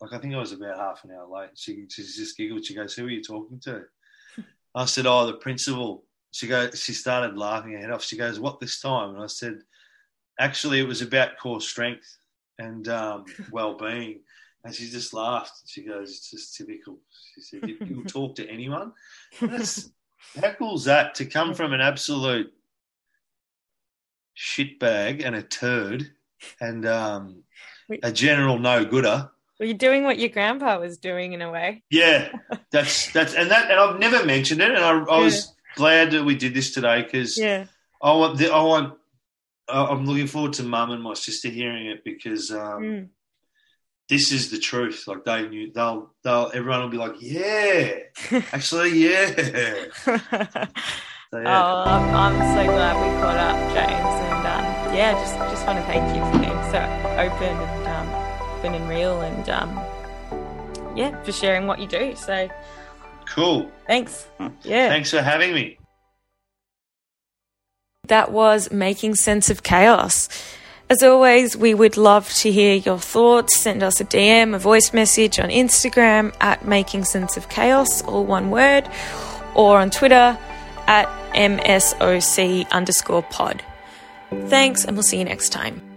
[0.00, 1.50] like I think I was about half an hour late.
[1.54, 2.64] She, she just giggled.
[2.64, 3.84] She goes, "Who are you talking to?"
[4.74, 6.04] I said, "Oh, the principal."
[6.34, 8.02] She goes, she started laughing her head off.
[8.02, 9.60] She goes, "What this time?" And I said,
[10.40, 12.18] "Actually, it was about core strength
[12.58, 14.22] and um, well-being."
[14.64, 15.52] And she just laughed.
[15.66, 16.98] She goes, "It's just typical."
[17.34, 18.94] She said, you, "You'll talk to anyone."
[19.40, 19.92] That's,
[20.42, 22.52] how cool is that to come from an absolute
[24.36, 26.10] shitbag and a turd
[26.60, 27.44] and um,
[28.02, 29.30] a general no gooder
[29.60, 31.84] well, you're doing what your grandpa was doing in a way.
[31.88, 32.32] Yeah,
[32.72, 36.24] that's that's and that and I've never mentioned it, and I, I was glad that
[36.24, 37.66] we did this today because yeah.
[38.02, 38.94] I want the, I want
[39.68, 43.08] I'm looking forward to mum and my sister hearing it because um, mm.
[44.08, 45.04] this is the truth.
[45.06, 47.94] Like they knew they'll they'll everyone will be like, yeah,
[48.52, 49.86] actually, yeah.
[50.04, 50.18] so,
[51.32, 51.62] yeah.
[51.62, 55.78] Oh, I'm, I'm, so glad we caught up, James, and um, yeah, just just want
[55.78, 56.80] to thank you for being so
[57.18, 59.80] open and um, open and real, and um,
[60.94, 62.14] yeah, for sharing what you do.
[62.16, 62.50] So
[63.26, 63.70] Cool.
[63.86, 64.24] Thanks.
[64.38, 64.48] Hmm.
[64.62, 64.88] Yeah.
[64.88, 65.78] Thanks for having me.
[68.08, 70.28] That was Making Sense of Chaos.
[70.90, 73.58] As always, we would love to hear your thoughts.
[73.58, 78.24] Send us a DM, a voice message on Instagram at Making Sense of Chaos, all
[78.26, 78.88] one word,
[79.54, 80.38] or on Twitter
[80.86, 83.62] at MSOC underscore pod.
[84.48, 85.93] Thanks, and we'll see you next time.